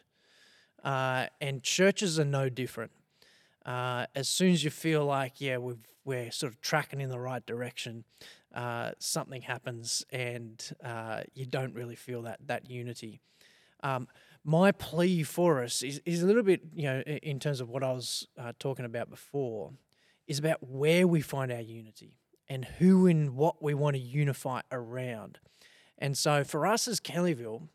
Uh, 0.85 1.27
and 1.41 1.63
churches 1.63 2.19
are 2.19 2.25
no 2.25 2.49
different 2.49 2.93
uh, 3.69 4.07
as 4.15 4.29
soon 4.29 4.53
as 4.53 4.65
you 4.65 4.71
feel 4.71 5.05
like 5.05 5.41
yeah 5.41 5.59
we've, 5.59 5.77
we're 6.09 6.31
sort 6.31 6.51
of 6.51 6.61
tracking 6.63 7.03
in 7.03 7.11
the 7.11 7.21
right 7.21 7.45
direction 7.45 8.05
uh, 8.55 8.93
something 8.99 9.43
happens 9.43 10.05
and 10.11 10.73
uh, 10.83 11.21
you 11.35 11.45
don't 11.45 11.75
really 11.75 11.95
feel 11.95 12.23
that 12.23 12.39
that 12.47 12.71
unity. 12.71 13.21
Um, 13.83 14.09
my 14.43 14.73
plea 14.73 15.23
for 15.23 15.63
us 15.63 15.83
is, 15.83 16.01
is 16.07 16.23
a 16.23 16.27
little 16.27 16.43
bit 16.43 16.63
you 16.75 16.85
know 16.85 17.01
in 17.03 17.39
terms 17.39 17.61
of 17.61 17.69
what 17.69 17.85
i 17.85 17.93
was 17.93 18.27
uh, 18.39 18.53
talking 18.59 18.87
about 18.87 19.11
before 19.11 19.73
is 20.27 20.39
about 20.39 20.59
where 20.67 21.07
we 21.07 21.21
find 21.21 21.53
our 21.53 21.61
unity 21.61 22.15
and 22.49 22.65
who 22.65 23.07
and 23.07 23.37
what 23.37 23.63
we 23.63 23.75
want 23.75 23.95
to 23.95 24.01
unify 24.01 24.61
around. 24.73 25.39
And 25.99 26.17
so 26.17 26.43
for 26.43 26.67
us 26.67 26.89
as 26.89 27.01
kellyville 27.01 27.69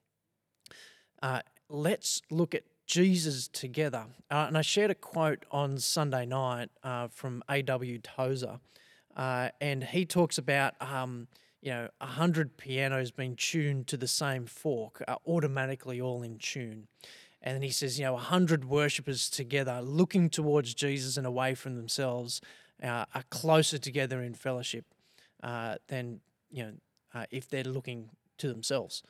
uh, 1.21 1.41
let's 1.69 2.21
look 2.31 2.55
at 2.55 2.63
Jesus 2.85 3.47
together. 3.47 4.05
Uh, 4.29 4.45
and 4.47 4.57
I 4.57 4.61
shared 4.61 4.91
a 4.91 4.95
quote 4.95 5.45
on 5.51 5.77
Sunday 5.77 6.25
night 6.25 6.69
uh, 6.83 7.07
from 7.07 7.43
A.W. 7.49 7.99
Tozer, 7.99 8.59
uh, 9.15 9.49
and 9.61 9.83
he 9.83 10.05
talks 10.05 10.37
about, 10.37 10.73
um, 10.81 11.27
you 11.61 11.71
know, 11.71 11.89
a 12.01 12.05
hundred 12.05 12.57
pianos 12.57 13.11
being 13.11 13.35
tuned 13.35 13.87
to 13.87 13.97
the 13.97 14.07
same 14.07 14.45
fork, 14.45 15.01
are 15.07 15.19
automatically 15.25 16.01
all 16.01 16.23
in 16.23 16.37
tune. 16.37 16.87
And 17.41 17.55
then 17.55 17.61
he 17.61 17.71
says, 17.71 17.99
you 17.99 18.05
know, 18.05 18.15
a 18.15 18.19
hundred 18.19 18.65
worshippers 18.65 19.29
together, 19.29 19.81
looking 19.81 20.29
towards 20.29 20.73
Jesus 20.73 21.17
and 21.17 21.27
away 21.27 21.55
from 21.55 21.75
themselves, 21.75 22.41
uh, 22.81 23.05
are 23.13 23.23
closer 23.29 23.77
together 23.77 24.21
in 24.21 24.33
fellowship 24.33 24.85
uh, 25.41 25.75
than 25.87 26.21
you 26.51 26.63
know 26.63 26.73
uh, 27.13 27.25
if 27.31 27.47
they're 27.49 27.63
looking 27.63 28.09
to 28.37 28.47
themselves. 28.47 29.03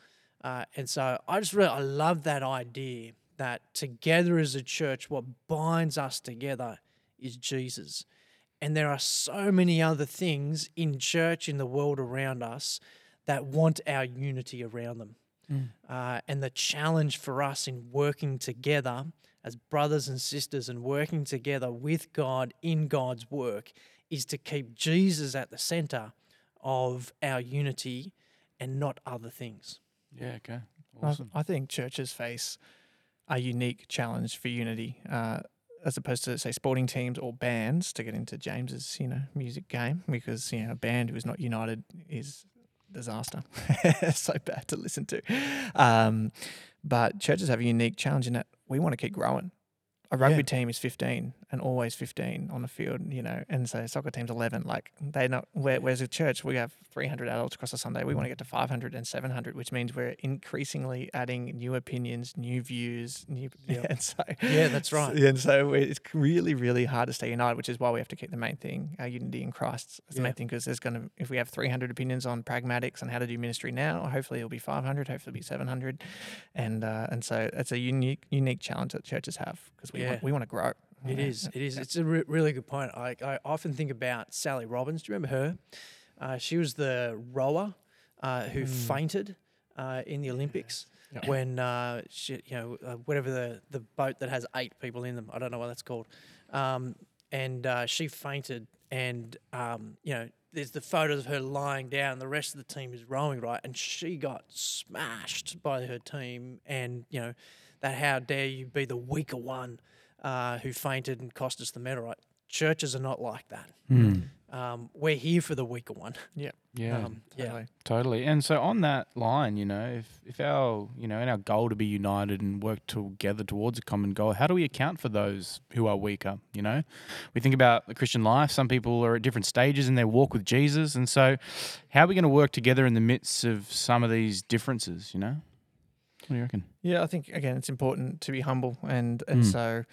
Uh, 0.44 0.66
and 0.76 0.90
so 0.90 1.20
I 1.28 1.40
just 1.40 1.54
really 1.54 1.70
I 1.70 1.80
love 1.80 2.24
that 2.24 2.44
idea 2.44 3.14
that 3.38 3.62
together 3.74 4.38
as 4.38 4.56
a 4.56 4.62
church, 4.64 5.10
what 5.10 5.26
binds 5.48 5.98
us 5.98 6.20
together 6.20 6.80
is 7.20 7.36
Jesus. 7.38 8.06
And 8.62 8.76
there 8.78 8.90
are 8.90 9.00
so 9.00 9.52
many 9.52 9.82
other 9.82 10.06
things 10.06 10.70
in 10.76 11.00
church, 11.00 11.50
in 11.50 11.58
the 11.58 11.66
world 11.66 12.00
around 12.00 12.44
us, 12.44 12.80
that 13.26 13.46
want 13.46 13.80
our 13.88 14.06
unity 14.06 14.64
around 14.64 14.98
them. 15.00 15.16
Uh, 15.88 16.20
and 16.28 16.42
the 16.42 16.50
challenge 16.50 17.18
for 17.18 17.44
us 17.44 17.68
in 17.68 17.90
working 17.92 18.40
together 18.40 19.06
as 19.44 19.56
brothers 19.56 20.08
and 20.08 20.20
sisters 20.20 20.68
and 20.70 20.82
working 20.82 21.26
together 21.26 21.72
with 21.72 22.12
God 22.14 22.54
in 22.64 22.88
God's 22.88 23.30
work 23.30 23.72
is 24.10 24.26
to 24.26 24.38
keep 24.38 24.74
Jesus 24.74 25.36
at 25.36 25.52
the 25.52 25.58
center 25.58 26.14
of 26.62 27.14
our 27.22 27.40
unity 27.42 28.14
and 28.60 28.80
not 28.80 29.00
other 29.06 29.30
things. 29.30 29.80
Yeah, 30.20 30.36
okay. 30.38 30.60
I- 31.02 31.06
Awesome. 31.08 31.30
I 31.36 31.44
think 31.44 31.70
churches 31.70 32.14
face 32.14 32.58
a 33.28 33.40
unique 33.40 33.86
challenge 33.88 34.38
for 34.38 34.48
unity, 34.50 35.00
uh, 35.10 35.40
as 35.86 35.98
opposed 35.98 36.24
to 36.26 36.38
say 36.38 36.52
sporting 36.52 36.88
teams 36.88 37.18
or 37.18 37.34
bands. 37.34 37.94
To 37.94 38.04
get 38.04 38.14
into 38.14 38.38
James's, 38.38 38.98
you 39.00 39.08
know, 39.08 39.22
music 39.36 39.68
game, 39.68 40.04
because 40.10 40.52
you 40.52 40.64
know 40.66 40.72
a 40.72 40.76
band 40.76 41.10
who 41.10 41.16
is 41.16 41.26
not 41.26 41.40
united 41.40 41.84
is 42.10 42.46
disaster. 42.92 43.44
so 44.14 44.34
bad 44.46 44.68
to 44.68 44.76
listen 44.76 45.06
to. 45.08 45.22
Um, 45.76 46.32
but 46.84 47.20
churches 47.20 47.48
have 47.50 47.60
a 47.60 47.64
unique 47.64 47.96
challenge 47.96 48.28
in 48.28 48.34
that 48.34 48.48
we 48.68 48.80
want 48.80 48.94
to 48.94 48.98
keep 48.98 49.14
growing. 49.14 49.52
A 50.12 50.18
rugby 50.18 50.38
Yeah. 50.38 50.42
team 50.44 50.70
is 50.70 50.78
15 50.78 51.34
and 51.54 51.62
always 51.62 51.94
15 51.94 52.50
on 52.52 52.64
the 52.64 52.68
field, 52.68 53.14
you 53.14 53.22
know, 53.22 53.44
and 53.48 53.70
so 53.70 53.86
soccer 53.86 54.10
team's 54.10 54.32
11. 54.32 54.64
Like 54.66 54.92
they're 55.00 55.30
not, 55.30 55.48
where, 55.54 55.80
whereas 55.80 56.02
a 56.02 56.08
church, 56.08 56.44
we 56.44 56.56
have 56.56 56.74
300 56.92 57.28
adults 57.30 57.54
across 57.56 57.72
a 57.74 57.78
Sunday. 57.78 58.04
We 58.04 58.16
want 58.16 58.26
to 58.26 58.30
get 58.30 58.40
to 58.40 58.44
500 58.44 58.96
and 58.96 59.06
700, 59.08 59.56
which 59.56 59.72
means 59.72 59.96
we're 59.96 60.16
increasingly 60.20 61.12
adding 61.14 61.46
new 61.56 61.76
opinions, 61.76 62.36
new 62.36 62.64
views, 62.64 63.24
new, 63.28 63.52
Yep. 63.68 63.86
and 63.88 64.02
so, 64.02 64.24
Yeah, 64.42 64.68
that's 64.70 64.92
right. 64.92 65.16
And 65.16 65.40
so 65.40 65.74
it's 65.74 66.00
really, 66.12 66.56
really 66.56 66.86
hard 66.86 67.06
to 67.08 67.14
stay 67.14 67.30
united, 67.30 67.56
which 67.56 67.70
is 67.70 67.80
why 67.80 67.92
we 67.92 68.00
have 68.00 68.08
to 68.08 68.16
keep 68.16 68.32
the 68.32 68.38
main 68.38 68.56
thing, 68.58 68.96
our 68.98 69.08
unity 69.08 69.44
in 69.44 69.52
Christ 69.52 70.02
as 70.10 70.16
the 70.16 70.22
Yeah. 70.22 70.24
main 70.24 70.34
thing, 70.34 70.48
because 70.48 70.66
there's 70.66 70.80
going 70.80 70.96
to, 70.96 71.12
if 71.18 71.30
we 71.30 71.38
have 71.38 71.50
300 71.50 71.92
opinions 71.92 72.26
on 72.26 72.42
pragmatics 72.42 73.04
and 73.04 73.12
how 73.12 73.20
to 73.20 73.28
do 73.28 73.38
ministry 73.38 73.72
now, 73.72 74.08
hopefully 74.08 74.40
it'll 74.40 74.50
be 74.50 74.58
500, 74.58 75.08
hopefully 75.08 75.30
it'll 75.32 75.38
be 75.38 75.44
700. 75.44 76.04
And, 76.56 76.84
uh, 76.84 77.08
and 77.12 77.24
so 77.24 77.48
it's 77.54 77.72
a 77.72 77.78
unique, 77.78 78.24
unique 78.32 78.60
challenge 78.60 78.94
that 78.94 79.04
churches 79.04 79.36
have 79.38 79.60
because 79.78 79.94
we, 79.94 80.02
Yeah. 80.02 80.10
want, 80.10 80.24
we 80.24 80.32
want 80.32 80.42
to 80.42 80.48
grow. 80.48 80.72
It 81.08 81.20
is. 81.20 81.50
It 81.54 81.62
is. 81.62 81.78
It's 81.78 81.96
a 81.96 82.04
re- 82.04 82.24
really 82.28 82.54
good 82.54 82.68
point. 82.68 82.92
I, 82.96 83.16
I 83.24 83.40
often 83.44 83.74
think 83.74 83.92
about 83.92 84.34
Sally 84.34 84.66
Robbins. 84.66 85.04
Do 85.04 85.12
you 85.12 85.16
remember 85.16 85.36
her? 85.36 85.58
Uh, 86.20 86.38
she 86.38 86.58
was 86.58 86.76
the 86.76 87.20
rower 87.34 87.74
uh, 88.22 88.44
who 88.44 88.66
fainted 88.66 89.36
uh, 89.78 90.04
in 90.08 90.22
the 90.22 90.32
Olympics 90.32 90.86
Yeah. 91.14 91.22
when 91.26 91.60
uh, 91.60 92.04
she, 92.10 92.42
you 92.46 92.56
know, 92.56 92.78
uh, 92.86 92.94
whatever 93.06 93.30
the 93.32 93.62
the 93.72 93.80
boat 93.82 94.20
that 94.20 94.30
has 94.30 94.46
eight 94.56 94.74
people 94.80 95.04
in 95.04 95.16
them. 95.16 95.30
I 95.34 95.40
don't 95.40 95.52
know 95.52 95.60
what 95.60 95.68
that's 95.68 95.82
called. 95.82 96.08
Um, 96.52 96.96
and 97.32 97.66
uh, 97.66 97.86
she 97.88 98.08
fainted, 98.08 98.68
and 98.92 99.36
um, 99.52 99.98
you 100.04 100.14
know, 100.14 100.30
there's 100.54 100.72
the 100.72 100.82
photos 100.82 101.20
of 101.22 101.26
her 101.26 101.40
lying 101.40 101.90
down. 101.90 102.20
The 102.20 102.28
rest 102.28 102.54
of 102.56 102.66
the 102.66 102.74
team 102.74 102.94
is 102.94 103.04
rowing 103.10 103.42
right, 103.42 103.60
and 103.64 103.76
she 103.76 104.16
got 104.18 104.44
smashed 104.50 105.62
by 105.64 105.86
her 105.86 106.00
team. 106.00 106.60
And 106.66 107.06
you 107.10 107.20
know, 107.20 107.34
that 107.82 107.96
how 107.96 108.20
dare 108.20 108.46
you 108.46 108.68
be 108.68 108.86
the 108.86 108.96
weaker 108.96 109.38
one 109.38 109.80
uh, 110.24 110.58
who 110.60 110.72
fainted 110.74 111.22
and 111.22 111.34
cost 111.34 111.60
us 111.62 111.72
the 111.72 111.80
medal, 111.80 112.04
right? 112.06 112.18
Churches 112.50 112.96
are 112.96 113.00
not 113.02 113.22
like 113.22 113.48
that. 113.50 113.70
Um, 114.52 114.92
we're 114.94 115.16
here 115.16 115.42
for 115.42 115.56
the 115.56 115.66
weaker 115.66 115.94
one. 115.94 116.14
Yeah. 116.36 116.52
Yeah, 116.76 116.98
Um, 117.06 117.24
yeah. 117.36 117.46
Totally. 117.46 117.66
totally. 117.84 118.26
And 118.26 118.44
so 118.46 118.62
on 118.62 118.82
that 118.82 119.08
line, 119.16 119.58
you 119.58 119.66
know, 119.66 119.96
if 119.98 120.20
if 120.28 120.40
our 120.40 120.88
you 120.96 121.08
know 121.08 121.20
in 121.20 121.28
our 121.28 121.38
goal 121.38 121.70
to 121.70 121.76
be 121.76 121.88
united 121.88 122.40
and 122.42 122.62
work 122.62 122.86
together 122.86 123.44
towards 123.44 123.80
a 123.80 123.82
common 123.82 124.14
goal, 124.14 124.34
how 124.34 124.46
do 124.46 124.54
we 124.54 124.64
account 124.64 125.00
for 125.00 125.10
those 125.10 125.60
who 125.74 125.88
are 125.88 125.98
weaker? 125.98 126.38
You 126.54 126.62
know, 126.62 126.84
we 127.34 127.42
think 127.42 127.56
about 127.56 127.88
the 127.88 127.96
Christian 127.96 128.24
life. 128.24 128.52
Some 128.52 128.68
people 128.68 129.04
are 129.04 129.16
at 129.16 129.24
different 129.24 129.48
stages 129.48 129.88
in 129.88 129.96
their 129.96 130.08
walk 130.08 130.34
with 130.34 130.46
Jesus, 130.46 130.94
and 130.94 131.10
so 131.10 131.38
how 131.90 132.04
are 132.04 132.08
we 132.08 132.14
going 132.14 132.22
to 132.24 132.30
work 132.30 132.52
together 132.52 132.86
in 132.86 132.94
the 132.94 133.02
midst 133.02 133.44
of 133.44 133.72
some 133.72 134.04
of 134.04 134.12
these 134.12 134.44
differences? 134.44 135.16
You 135.16 135.20
know, 135.20 135.36
what 136.22 136.30
do 136.30 136.36
you 136.36 136.42
reckon? 136.42 136.64
Yeah, 136.84 137.02
I 137.02 137.08
think 137.08 137.30
again 137.30 137.58
it's 137.58 137.70
important 137.70 138.22
to 138.22 138.32
be 138.32 138.42
humble, 138.42 138.78
and 138.84 139.24
and 139.28 139.42
Mm. 139.42 139.52
so 139.52 139.84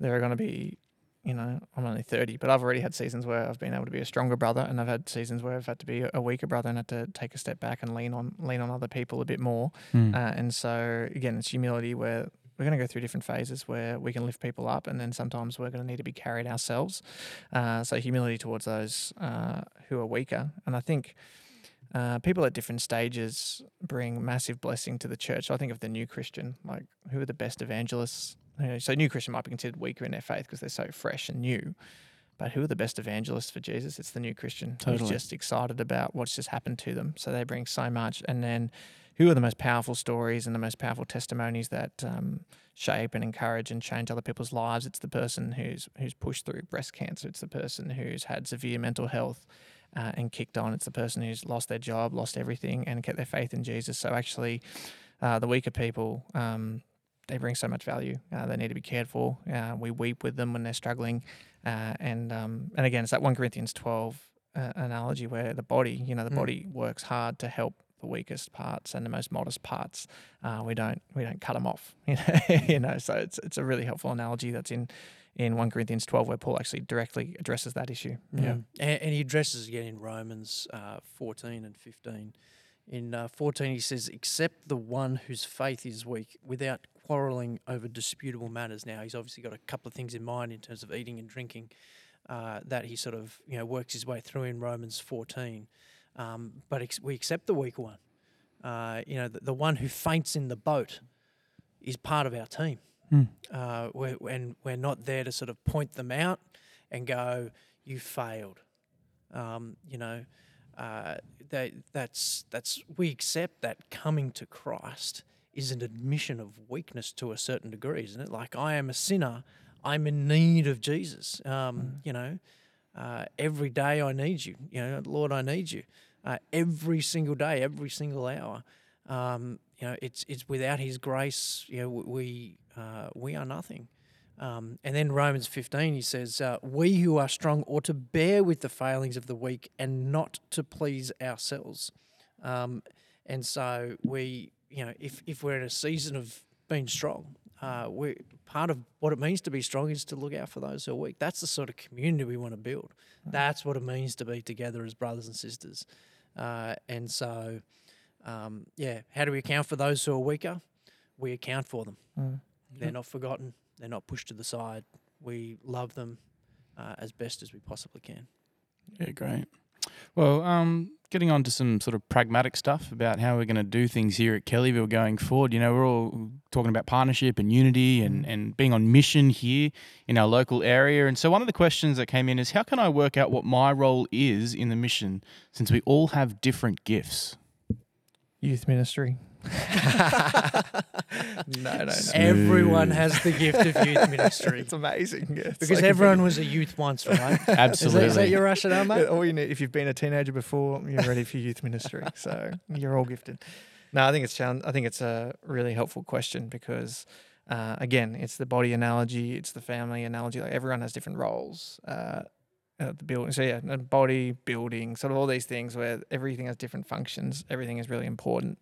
there 0.00 0.16
are 0.16 0.18
going 0.18 0.30
to 0.30 0.36
be, 0.36 0.78
you 1.22 1.34
know, 1.34 1.60
I'm 1.76 1.86
only 1.86 2.02
30, 2.02 2.38
but 2.38 2.50
I've 2.50 2.62
already 2.62 2.80
had 2.80 2.94
seasons 2.94 3.26
where 3.26 3.48
I've 3.48 3.58
been 3.58 3.74
able 3.74 3.84
to 3.84 3.90
be 3.90 4.00
a 4.00 4.04
stronger 4.06 4.36
brother, 4.36 4.62
and 4.62 4.80
I've 4.80 4.88
had 4.88 5.08
seasons 5.08 5.42
where 5.42 5.56
I've 5.56 5.66
had 5.66 5.78
to 5.80 5.86
be 5.86 6.04
a 6.12 6.20
weaker 6.20 6.46
brother 6.46 6.70
and 6.70 6.78
had 6.78 6.88
to 6.88 7.06
take 7.12 7.34
a 7.34 7.38
step 7.38 7.60
back 7.60 7.82
and 7.82 7.94
lean 7.94 8.14
on 8.14 8.34
lean 8.38 8.60
on 8.60 8.70
other 8.70 8.88
people 8.88 9.20
a 9.20 9.24
bit 9.24 9.38
more. 9.38 9.70
Hmm. 9.92 10.14
Uh, 10.14 10.18
and 10.18 10.54
so 10.54 11.08
again, 11.14 11.36
it's 11.36 11.50
humility 11.50 11.94
where 11.94 12.28
we're 12.58 12.66
going 12.66 12.78
to 12.78 12.82
go 12.82 12.86
through 12.86 13.00
different 13.00 13.24
phases 13.24 13.66
where 13.66 13.98
we 13.98 14.12
can 14.12 14.26
lift 14.26 14.40
people 14.40 14.68
up, 14.68 14.86
and 14.86 15.00
then 15.00 15.12
sometimes 15.12 15.58
we're 15.58 15.70
going 15.70 15.82
to 15.82 15.86
need 15.86 15.96
to 15.96 16.02
be 16.04 16.12
carried 16.12 16.46
ourselves. 16.46 17.02
Uh, 17.52 17.84
so 17.84 17.96
humility 17.96 18.38
towards 18.38 18.64
those 18.64 19.12
uh, 19.20 19.62
who 19.88 19.98
are 19.98 20.06
weaker, 20.06 20.50
and 20.66 20.74
I 20.74 20.80
think. 20.80 21.14
Uh, 21.92 22.20
people 22.20 22.44
at 22.44 22.52
different 22.52 22.80
stages 22.80 23.62
bring 23.82 24.24
massive 24.24 24.60
blessing 24.60 24.96
to 24.96 25.08
the 25.08 25.16
church. 25.16 25.48
So 25.48 25.54
I 25.54 25.56
think 25.56 25.72
of 25.72 25.80
the 25.80 25.88
new 25.88 26.06
Christian, 26.06 26.54
like 26.64 26.84
who 27.10 27.20
are 27.20 27.26
the 27.26 27.34
best 27.34 27.60
evangelists? 27.62 28.36
You 28.60 28.66
know, 28.66 28.78
so 28.78 28.94
new 28.94 29.08
Christian 29.08 29.32
might 29.32 29.44
be 29.44 29.50
considered 29.50 29.80
weaker 29.80 30.04
in 30.04 30.12
their 30.12 30.20
faith 30.20 30.44
because 30.44 30.60
they're 30.60 30.68
so 30.68 30.88
fresh 30.92 31.28
and 31.28 31.40
new. 31.40 31.74
But 32.38 32.52
who 32.52 32.62
are 32.62 32.66
the 32.66 32.76
best 32.76 32.98
evangelists 32.98 33.50
for 33.50 33.60
Jesus? 33.60 33.98
It's 33.98 34.12
the 34.12 34.20
new 34.20 34.34
Christian 34.34 34.78
who's 34.84 35.00
just 35.10 35.32
excited 35.32 35.78
about 35.78 36.14
what's 36.14 36.34
just 36.34 36.48
happened 36.48 36.78
to 36.80 36.94
them. 36.94 37.14
So 37.18 37.32
they 37.32 37.44
bring 37.44 37.66
so 37.66 37.90
much. 37.90 38.22
And 38.26 38.42
then 38.42 38.70
who 39.16 39.28
are 39.30 39.34
the 39.34 39.42
most 39.42 39.58
powerful 39.58 39.94
stories 39.94 40.46
and 40.46 40.54
the 40.54 40.58
most 40.58 40.78
powerful 40.78 41.04
testimonies 41.04 41.68
that 41.68 42.02
um, 42.02 42.40
shape 42.74 43.14
and 43.14 43.22
encourage 43.22 43.70
and 43.70 43.82
change 43.82 44.10
other 44.10 44.22
people's 44.22 44.54
lives? 44.54 44.86
It's 44.86 45.00
the 45.00 45.08
person 45.08 45.52
who's 45.52 45.90
who's 45.98 46.14
pushed 46.14 46.46
through 46.46 46.62
breast 46.62 46.94
cancer. 46.94 47.28
It's 47.28 47.40
the 47.40 47.46
person 47.48 47.90
who's 47.90 48.24
had 48.24 48.48
severe 48.48 48.78
mental 48.78 49.08
health 49.08 49.44
uh, 49.94 50.12
and 50.14 50.32
kicked 50.32 50.56
on. 50.56 50.72
It's 50.72 50.86
the 50.86 50.90
person 50.90 51.22
who's 51.22 51.44
lost 51.44 51.68
their 51.68 51.78
job, 51.78 52.14
lost 52.14 52.38
everything, 52.38 52.84
and 52.88 53.02
kept 53.02 53.16
their 53.16 53.26
faith 53.26 53.52
in 53.52 53.64
Jesus. 53.64 53.98
So 53.98 54.14
actually, 54.14 54.62
uh, 55.20 55.38
the 55.38 55.46
weaker 55.46 55.70
people, 55.70 56.24
um, 56.34 56.80
they 57.30 57.38
bring 57.38 57.54
so 57.54 57.68
much 57.68 57.84
value. 57.84 58.18
Uh, 58.32 58.46
they 58.46 58.56
need 58.56 58.68
to 58.68 58.74
be 58.74 58.80
cared 58.80 59.08
for. 59.08 59.38
Uh, 59.52 59.74
we 59.78 59.90
weep 59.90 60.22
with 60.22 60.36
them 60.36 60.52
when 60.52 60.62
they're 60.62 60.72
struggling, 60.72 61.22
uh, 61.64 61.94
and 62.00 62.32
um, 62.32 62.70
and 62.76 62.86
again, 62.86 63.02
it's 63.04 63.10
that 63.12 63.22
one 63.22 63.34
Corinthians 63.34 63.72
twelve 63.72 64.18
uh, 64.56 64.72
analogy 64.76 65.26
where 65.26 65.54
the 65.54 65.62
body, 65.62 65.92
you 65.92 66.14
know, 66.14 66.24
the 66.24 66.30
Mm. 66.30 66.36
body 66.36 66.66
works 66.72 67.04
hard 67.04 67.38
to 67.38 67.48
help 67.48 67.74
the 68.00 68.06
weakest 68.06 68.50
parts 68.52 68.94
and 68.94 69.04
the 69.04 69.10
most 69.10 69.30
modest 69.30 69.62
parts. 69.62 70.06
Uh, 70.42 70.62
we 70.64 70.74
don't 70.74 71.00
we 71.14 71.22
don't 71.22 71.40
cut 71.40 71.52
them 71.54 71.66
off. 71.66 71.94
You 72.06 72.16
know, 72.16 72.56
you 72.68 72.80
know. 72.80 72.98
So 72.98 73.14
it's 73.14 73.38
it's 73.44 73.58
a 73.58 73.64
really 73.64 73.84
helpful 73.84 74.10
analogy 74.10 74.50
that's 74.50 74.70
in 74.70 74.88
in 75.36 75.56
one 75.56 75.70
Corinthians 75.70 76.04
twelve 76.06 76.26
where 76.28 76.36
Paul 76.36 76.56
actually 76.58 76.80
directly 76.80 77.36
addresses 77.38 77.74
that 77.74 77.90
issue. 77.90 78.16
Mm. 78.34 78.64
And, 78.80 79.02
and 79.02 79.12
he 79.12 79.20
addresses 79.20 79.68
again 79.68 79.86
in 79.86 79.98
Romans 80.00 80.66
uh, 80.72 80.98
14 81.16 81.64
and 81.64 81.76
15. 81.76 82.32
In 82.88 83.14
uh, 83.14 83.28
14, 83.28 83.70
he 83.72 83.78
says, 83.78 84.08
Accept 84.08 84.66
the 84.66 84.76
one 84.76 85.20
whose 85.28 85.44
faith 85.44 85.86
is 85.86 86.04
weak 86.04 86.36
without 86.44 86.88
quarreling 87.10 87.58
over 87.66 87.88
disputable 87.88 88.48
matters. 88.48 88.86
Now, 88.86 89.02
he's 89.02 89.16
obviously 89.16 89.42
got 89.42 89.52
a 89.52 89.58
couple 89.58 89.88
of 89.88 89.94
things 89.94 90.14
in 90.14 90.22
mind 90.22 90.52
in 90.52 90.60
terms 90.60 90.84
of 90.84 90.94
eating 90.94 91.18
and 91.18 91.28
drinking 91.28 91.70
uh, 92.28 92.60
that 92.64 92.84
he 92.84 92.94
sort 92.94 93.16
of 93.16 93.40
you 93.48 93.58
know 93.58 93.64
works 93.64 93.94
his 93.94 94.06
way 94.06 94.20
through 94.20 94.44
in 94.44 94.60
Romans 94.60 95.00
14. 95.00 95.66
Um, 96.14 96.52
but 96.68 96.82
ex- 96.82 97.00
we 97.00 97.16
accept 97.16 97.48
the 97.48 97.54
weak 97.54 97.78
one. 97.78 97.98
Uh, 98.62 99.02
you 99.08 99.16
know, 99.16 99.26
the, 99.26 99.40
the 99.42 99.52
one 99.52 99.74
who 99.74 99.88
faints 99.88 100.36
in 100.36 100.46
the 100.46 100.54
boat 100.54 101.00
is 101.80 101.96
part 101.96 102.28
of 102.28 102.34
our 102.34 102.46
team. 102.46 102.78
Hmm. 103.08 103.22
Uh, 103.52 103.88
we're, 103.92 104.16
and 104.28 104.54
we're 104.62 104.76
not 104.76 105.04
there 105.04 105.24
to 105.24 105.32
sort 105.32 105.48
of 105.48 105.56
point 105.64 105.94
them 105.94 106.12
out 106.12 106.38
and 106.92 107.08
go, 107.08 107.50
"You 107.84 107.98
failed." 107.98 108.60
Um, 109.34 109.78
you 109.88 109.98
know, 109.98 110.26
uh, 110.78 111.16
that 111.48 111.72
that's 111.92 112.44
that's 112.50 112.80
we 112.96 113.10
accept 113.10 113.62
that 113.62 113.90
coming 113.90 114.30
to 114.30 114.46
Christ 114.46 115.24
is 115.52 115.72
an 115.72 115.82
admission 115.82 116.40
of 116.40 116.58
weakness 116.68 117.12
to 117.14 117.32
a 117.32 117.36
certain 117.36 117.70
degree, 117.70 118.04
isn't 118.04 118.20
it? 118.20 118.30
Like 118.30 118.56
I 118.56 118.74
am 118.74 118.90
a 118.90 118.94
sinner, 118.94 119.44
I'm 119.84 120.06
in 120.06 120.26
need 120.28 120.66
of 120.66 120.80
Jesus. 120.80 121.40
Um, 121.44 122.00
You 122.04 122.12
know, 122.12 122.38
uh, 122.96 123.24
every 123.38 123.70
day 123.70 124.02
I 124.02 124.12
need 124.12 124.44
you. 124.44 124.56
You 124.70 124.82
know, 124.82 125.02
Lord, 125.04 125.32
I 125.32 125.42
need 125.42 125.70
you. 125.70 125.82
Uh, 126.24 126.38
every 126.52 127.00
single 127.00 127.34
day, 127.34 127.62
every 127.62 127.90
single 127.90 128.26
hour. 128.26 128.62
Um, 129.08 129.58
you 129.78 129.88
know, 129.88 129.96
it's 130.02 130.24
it's 130.28 130.48
without 130.48 130.78
His 130.78 130.98
grace. 130.98 131.64
You 131.68 131.82
know, 131.82 131.88
we 131.88 132.58
uh, 132.76 133.08
we 133.14 133.34
are 133.36 133.46
nothing. 133.46 133.88
Um, 134.40 134.78
and 134.82 134.96
then 134.96 135.12
Romans 135.12 135.46
15, 135.46 135.92
he 135.92 136.00
says, 136.00 136.40
uh, 136.40 136.56
We 136.62 137.00
who 137.00 137.18
are 137.18 137.28
strong 137.28 137.62
ought 137.66 137.84
to 137.84 137.94
bear 137.94 138.42
with 138.42 138.60
the 138.60 138.70
failings 138.70 139.18
of 139.18 139.26
the 139.26 139.34
weak 139.34 139.70
and 139.78 140.10
not 140.10 140.40
to 140.52 140.64
please 140.64 141.12
ourselves. 141.20 141.92
Um, 142.42 142.82
and 143.26 143.44
so 143.44 143.96
we, 144.02 144.52
you 144.70 144.86
know, 144.86 144.94
if, 144.98 145.22
if 145.26 145.42
we're 145.42 145.56
in 145.56 145.62
a 145.62 145.70
season 145.70 146.16
of 146.16 146.40
being 146.68 146.86
strong, 146.86 147.36
uh, 147.60 147.88
we 147.90 148.16
part 148.46 148.70
of 148.70 148.78
what 149.00 149.12
it 149.12 149.18
means 149.18 149.40
to 149.42 149.50
be 149.50 149.60
strong 149.60 149.90
is 149.90 150.04
to 150.06 150.16
look 150.16 150.32
out 150.32 150.48
for 150.48 150.60
those 150.60 150.86
who 150.86 150.92
are 150.92 150.96
weak. 150.96 151.16
That's 151.18 151.40
the 151.40 151.46
sort 151.46 151.68
of 151.68 151.76
community 151.76 152.24
we 152.24 152.36
want 152.36 152.52
to 152.52 152.56
build. 152.56 152.94
That's 153.26 153.64
what 153.64 153.76
it 153.76 153.82
means 153.82 154.14
to 154.16 154.24
be 154.24 154.40
together 154.40 154.84
as 154.84 154.94
brothers 154.94 155.26
and 155.26 155.36
sisters. 155.36 155.84
Uh, 156.36 156.74
and 156.88 157.10
so, 157.10 157.60
um, 158.24 158.66
yeah, 158.76 159.02
how 159.14 159.24
do 159.24 159.32
we 159.32 159.38
account 159.38 159.66
for 159.66 159.76
those 159.76 160.04
who 160.04 160.12
are 160.12 160.18
weaker? 160.18 160.60
We 161.18 161.32
account 161.32 161.68
for 161.68 161.84
them. 161.84 161.96
Mm. 162.18 162.40
They're 162.78 162.92
not 162.92 163.06
forgotten. 163.06 163.52
They're 163.78 163.88
not 163.88 164.06
pushed 164.06 164.28
to 164.28 164.34
the 164.34 164.44
side. 164.44 164.84
We 165.20 165.58
love 165.64 165.94
them 165.94 166.18
uh, 166.78 166.94
as 166.98 167.12
best 167.12 167.42
as 167.42 167.52
we 167.52 167.60
possibly 167.60 168.00
can. 168.00 168.26
Yeah, 168.98 169.10
great. 169.10 169.44
Well, 170.14 170.42
um, 170.42 170.90
getting 171.10 171.30
on 171.30 171.42
to 171.42 171.50
some 171.50 171.80
sort 171.80 171.94
of 171.94 172.08
pragmatic 172.08 172.56
stuff 172.56 172.92
about 172.92 173.18
how 173.18 173.36
we're 173.36 173.44
going 173.44 173.56
to 173.56 173.62
do 173.62 173.88
things 173.88 174.16
here 174.16 174.34
at 174.34 174.44
Kellyville 174.44 174.88
going 174.88 175.18
forward. 175.18 175.52
You 175.52 175.60
know, 175.60 175.74
we're 175.74 175.86
all 175.86 176.30
talking 176.50 176.70
about 176.70 176.86
partnership 176.86 177.38
and 177.38 177.52
unity 177.52 178.00
and, 178.00 178.24
and 178.26 178.56
being 178.56 178.72
on 178.72 178.92
mission 178.92 179.30
here 179.30 179.70
in 180.06 180.16
our 180.16 180.26
local 180.26 180.62
area. 180.62 181.06
And 181.06 181.18
so, 181.18 181.30
one 181.30 181.42
of 181.42 181.46
the 181.46 181.52
questions 181.52 181.96
that 181.96 182.06
came 182.06 182.28
in 182.28 182.38
is 182.38 182.52
how 182.52 182.62
can 182.62 182.78
I 182.78 182.88
work 182.88 183.16
out 183.16 183.30
what 183.30 183.44
my 183.44 183.72
role 183.72 184.06
is 184.12 184.54
in 184.54 184.68
the 184.68 184.76
mission 184.76 185.22
since 185.52 185.70
we 185.70 185.82
all 185.84 186.08
have 186.08 186.40
different 186.40 186.84
gifts? 186.84 187.36
Youth 188.40 188.66
ministry. 188.68 189.16
No, 191.46 191.78
no, 191.78 191.84
no. 191.84 191.92
Everyone 192.14 192.90
has 192.90 193.22
the 193.22 193.32
gift 193.32 193.58
of 193.58 193.86
youth 193.86 194.10
ministry. 194.10 194.60
It's 194.60 194.72
amazing. 194.72 195.28
Yeah, 195.34 195.42
it's 195.48 195.58
because 195.58 195.70
like 195.70 195.78
if 195.78 195.84
everyone 195.84 196.22
was 196.22 196.38
a 196.38 196.44
youth 196.44 196.76
once, 196.76 197.06
right? 197.06 197.40
Absolutely. 197.48 198.06
is 198.06 198.14
that 198.16 198.28
your 198.28 198.42
rationale, 198.42 198.84
mate? 198.84 199.06
all 199.06 199.24
you 199.24 199.32
need, 199.32 199.50
if 199.50 199.60
you've 199.60 199.72
been 199.72 199.88
a 199.88 199.94
teenager 199.94 200.32
before, 200.32 200.82
you're 200.88 201.02
ready 201.02 201.24
for 201.24 201.38
youth 201.38 201.62
ministry. 201.62 202.02
So 202.14 202.50
you're 202.68 202.98
all 202.98 203.04
gifted. 203.04 203.42
No, 203.92 204.06
I 204.06 204.12
think 204.12 204.24
it's 204.24 204.34
challenge. 204.34 204.62
I 204.64 204.72
think 204.72 204.86
it's 204.86 205.00
a 205.00 205.34
really 205.46 205.72
helpful 205.72 206.02
question 206.02 206.48
because, 206.48 207.06
uh, 207.48 207.76
again, 207.78 208.14
it's 208.14 208.36
the 208.36 208.46
body 208.46 208.72
analogy, 208.72 209.36
it's 209.36 209.52
the 209.52 209.60
family 209.60 210.04
analogy. 210.04 210.40
Like 210.40 210.52
everyone 210.52 210.82
has 210.82 210.92
different 210.92 211.18
roles. 211.18 211.80
Uh, 211.86 212.22
uh, 212.80 212.92
the 212.96 213.04
building, 213.04 213.30
so 213.30 213.42
yeah, 213.42 213.60
body, 213.60 214.32
building, 214.32 214.96
sort 214.96 215.10
of 215.10 215.18
all 215.18 215.26
these 215.26 215.44
things 215.44 215.76
where 215.76 216.00
everything 216.10 216.46
has 216.46 216.56
different 216.56 216.86
functions. 216.86 217.44
Everything 217.50 217.76
is 217.76 217.90
really 217.90 218.06
important, 218.06 218.58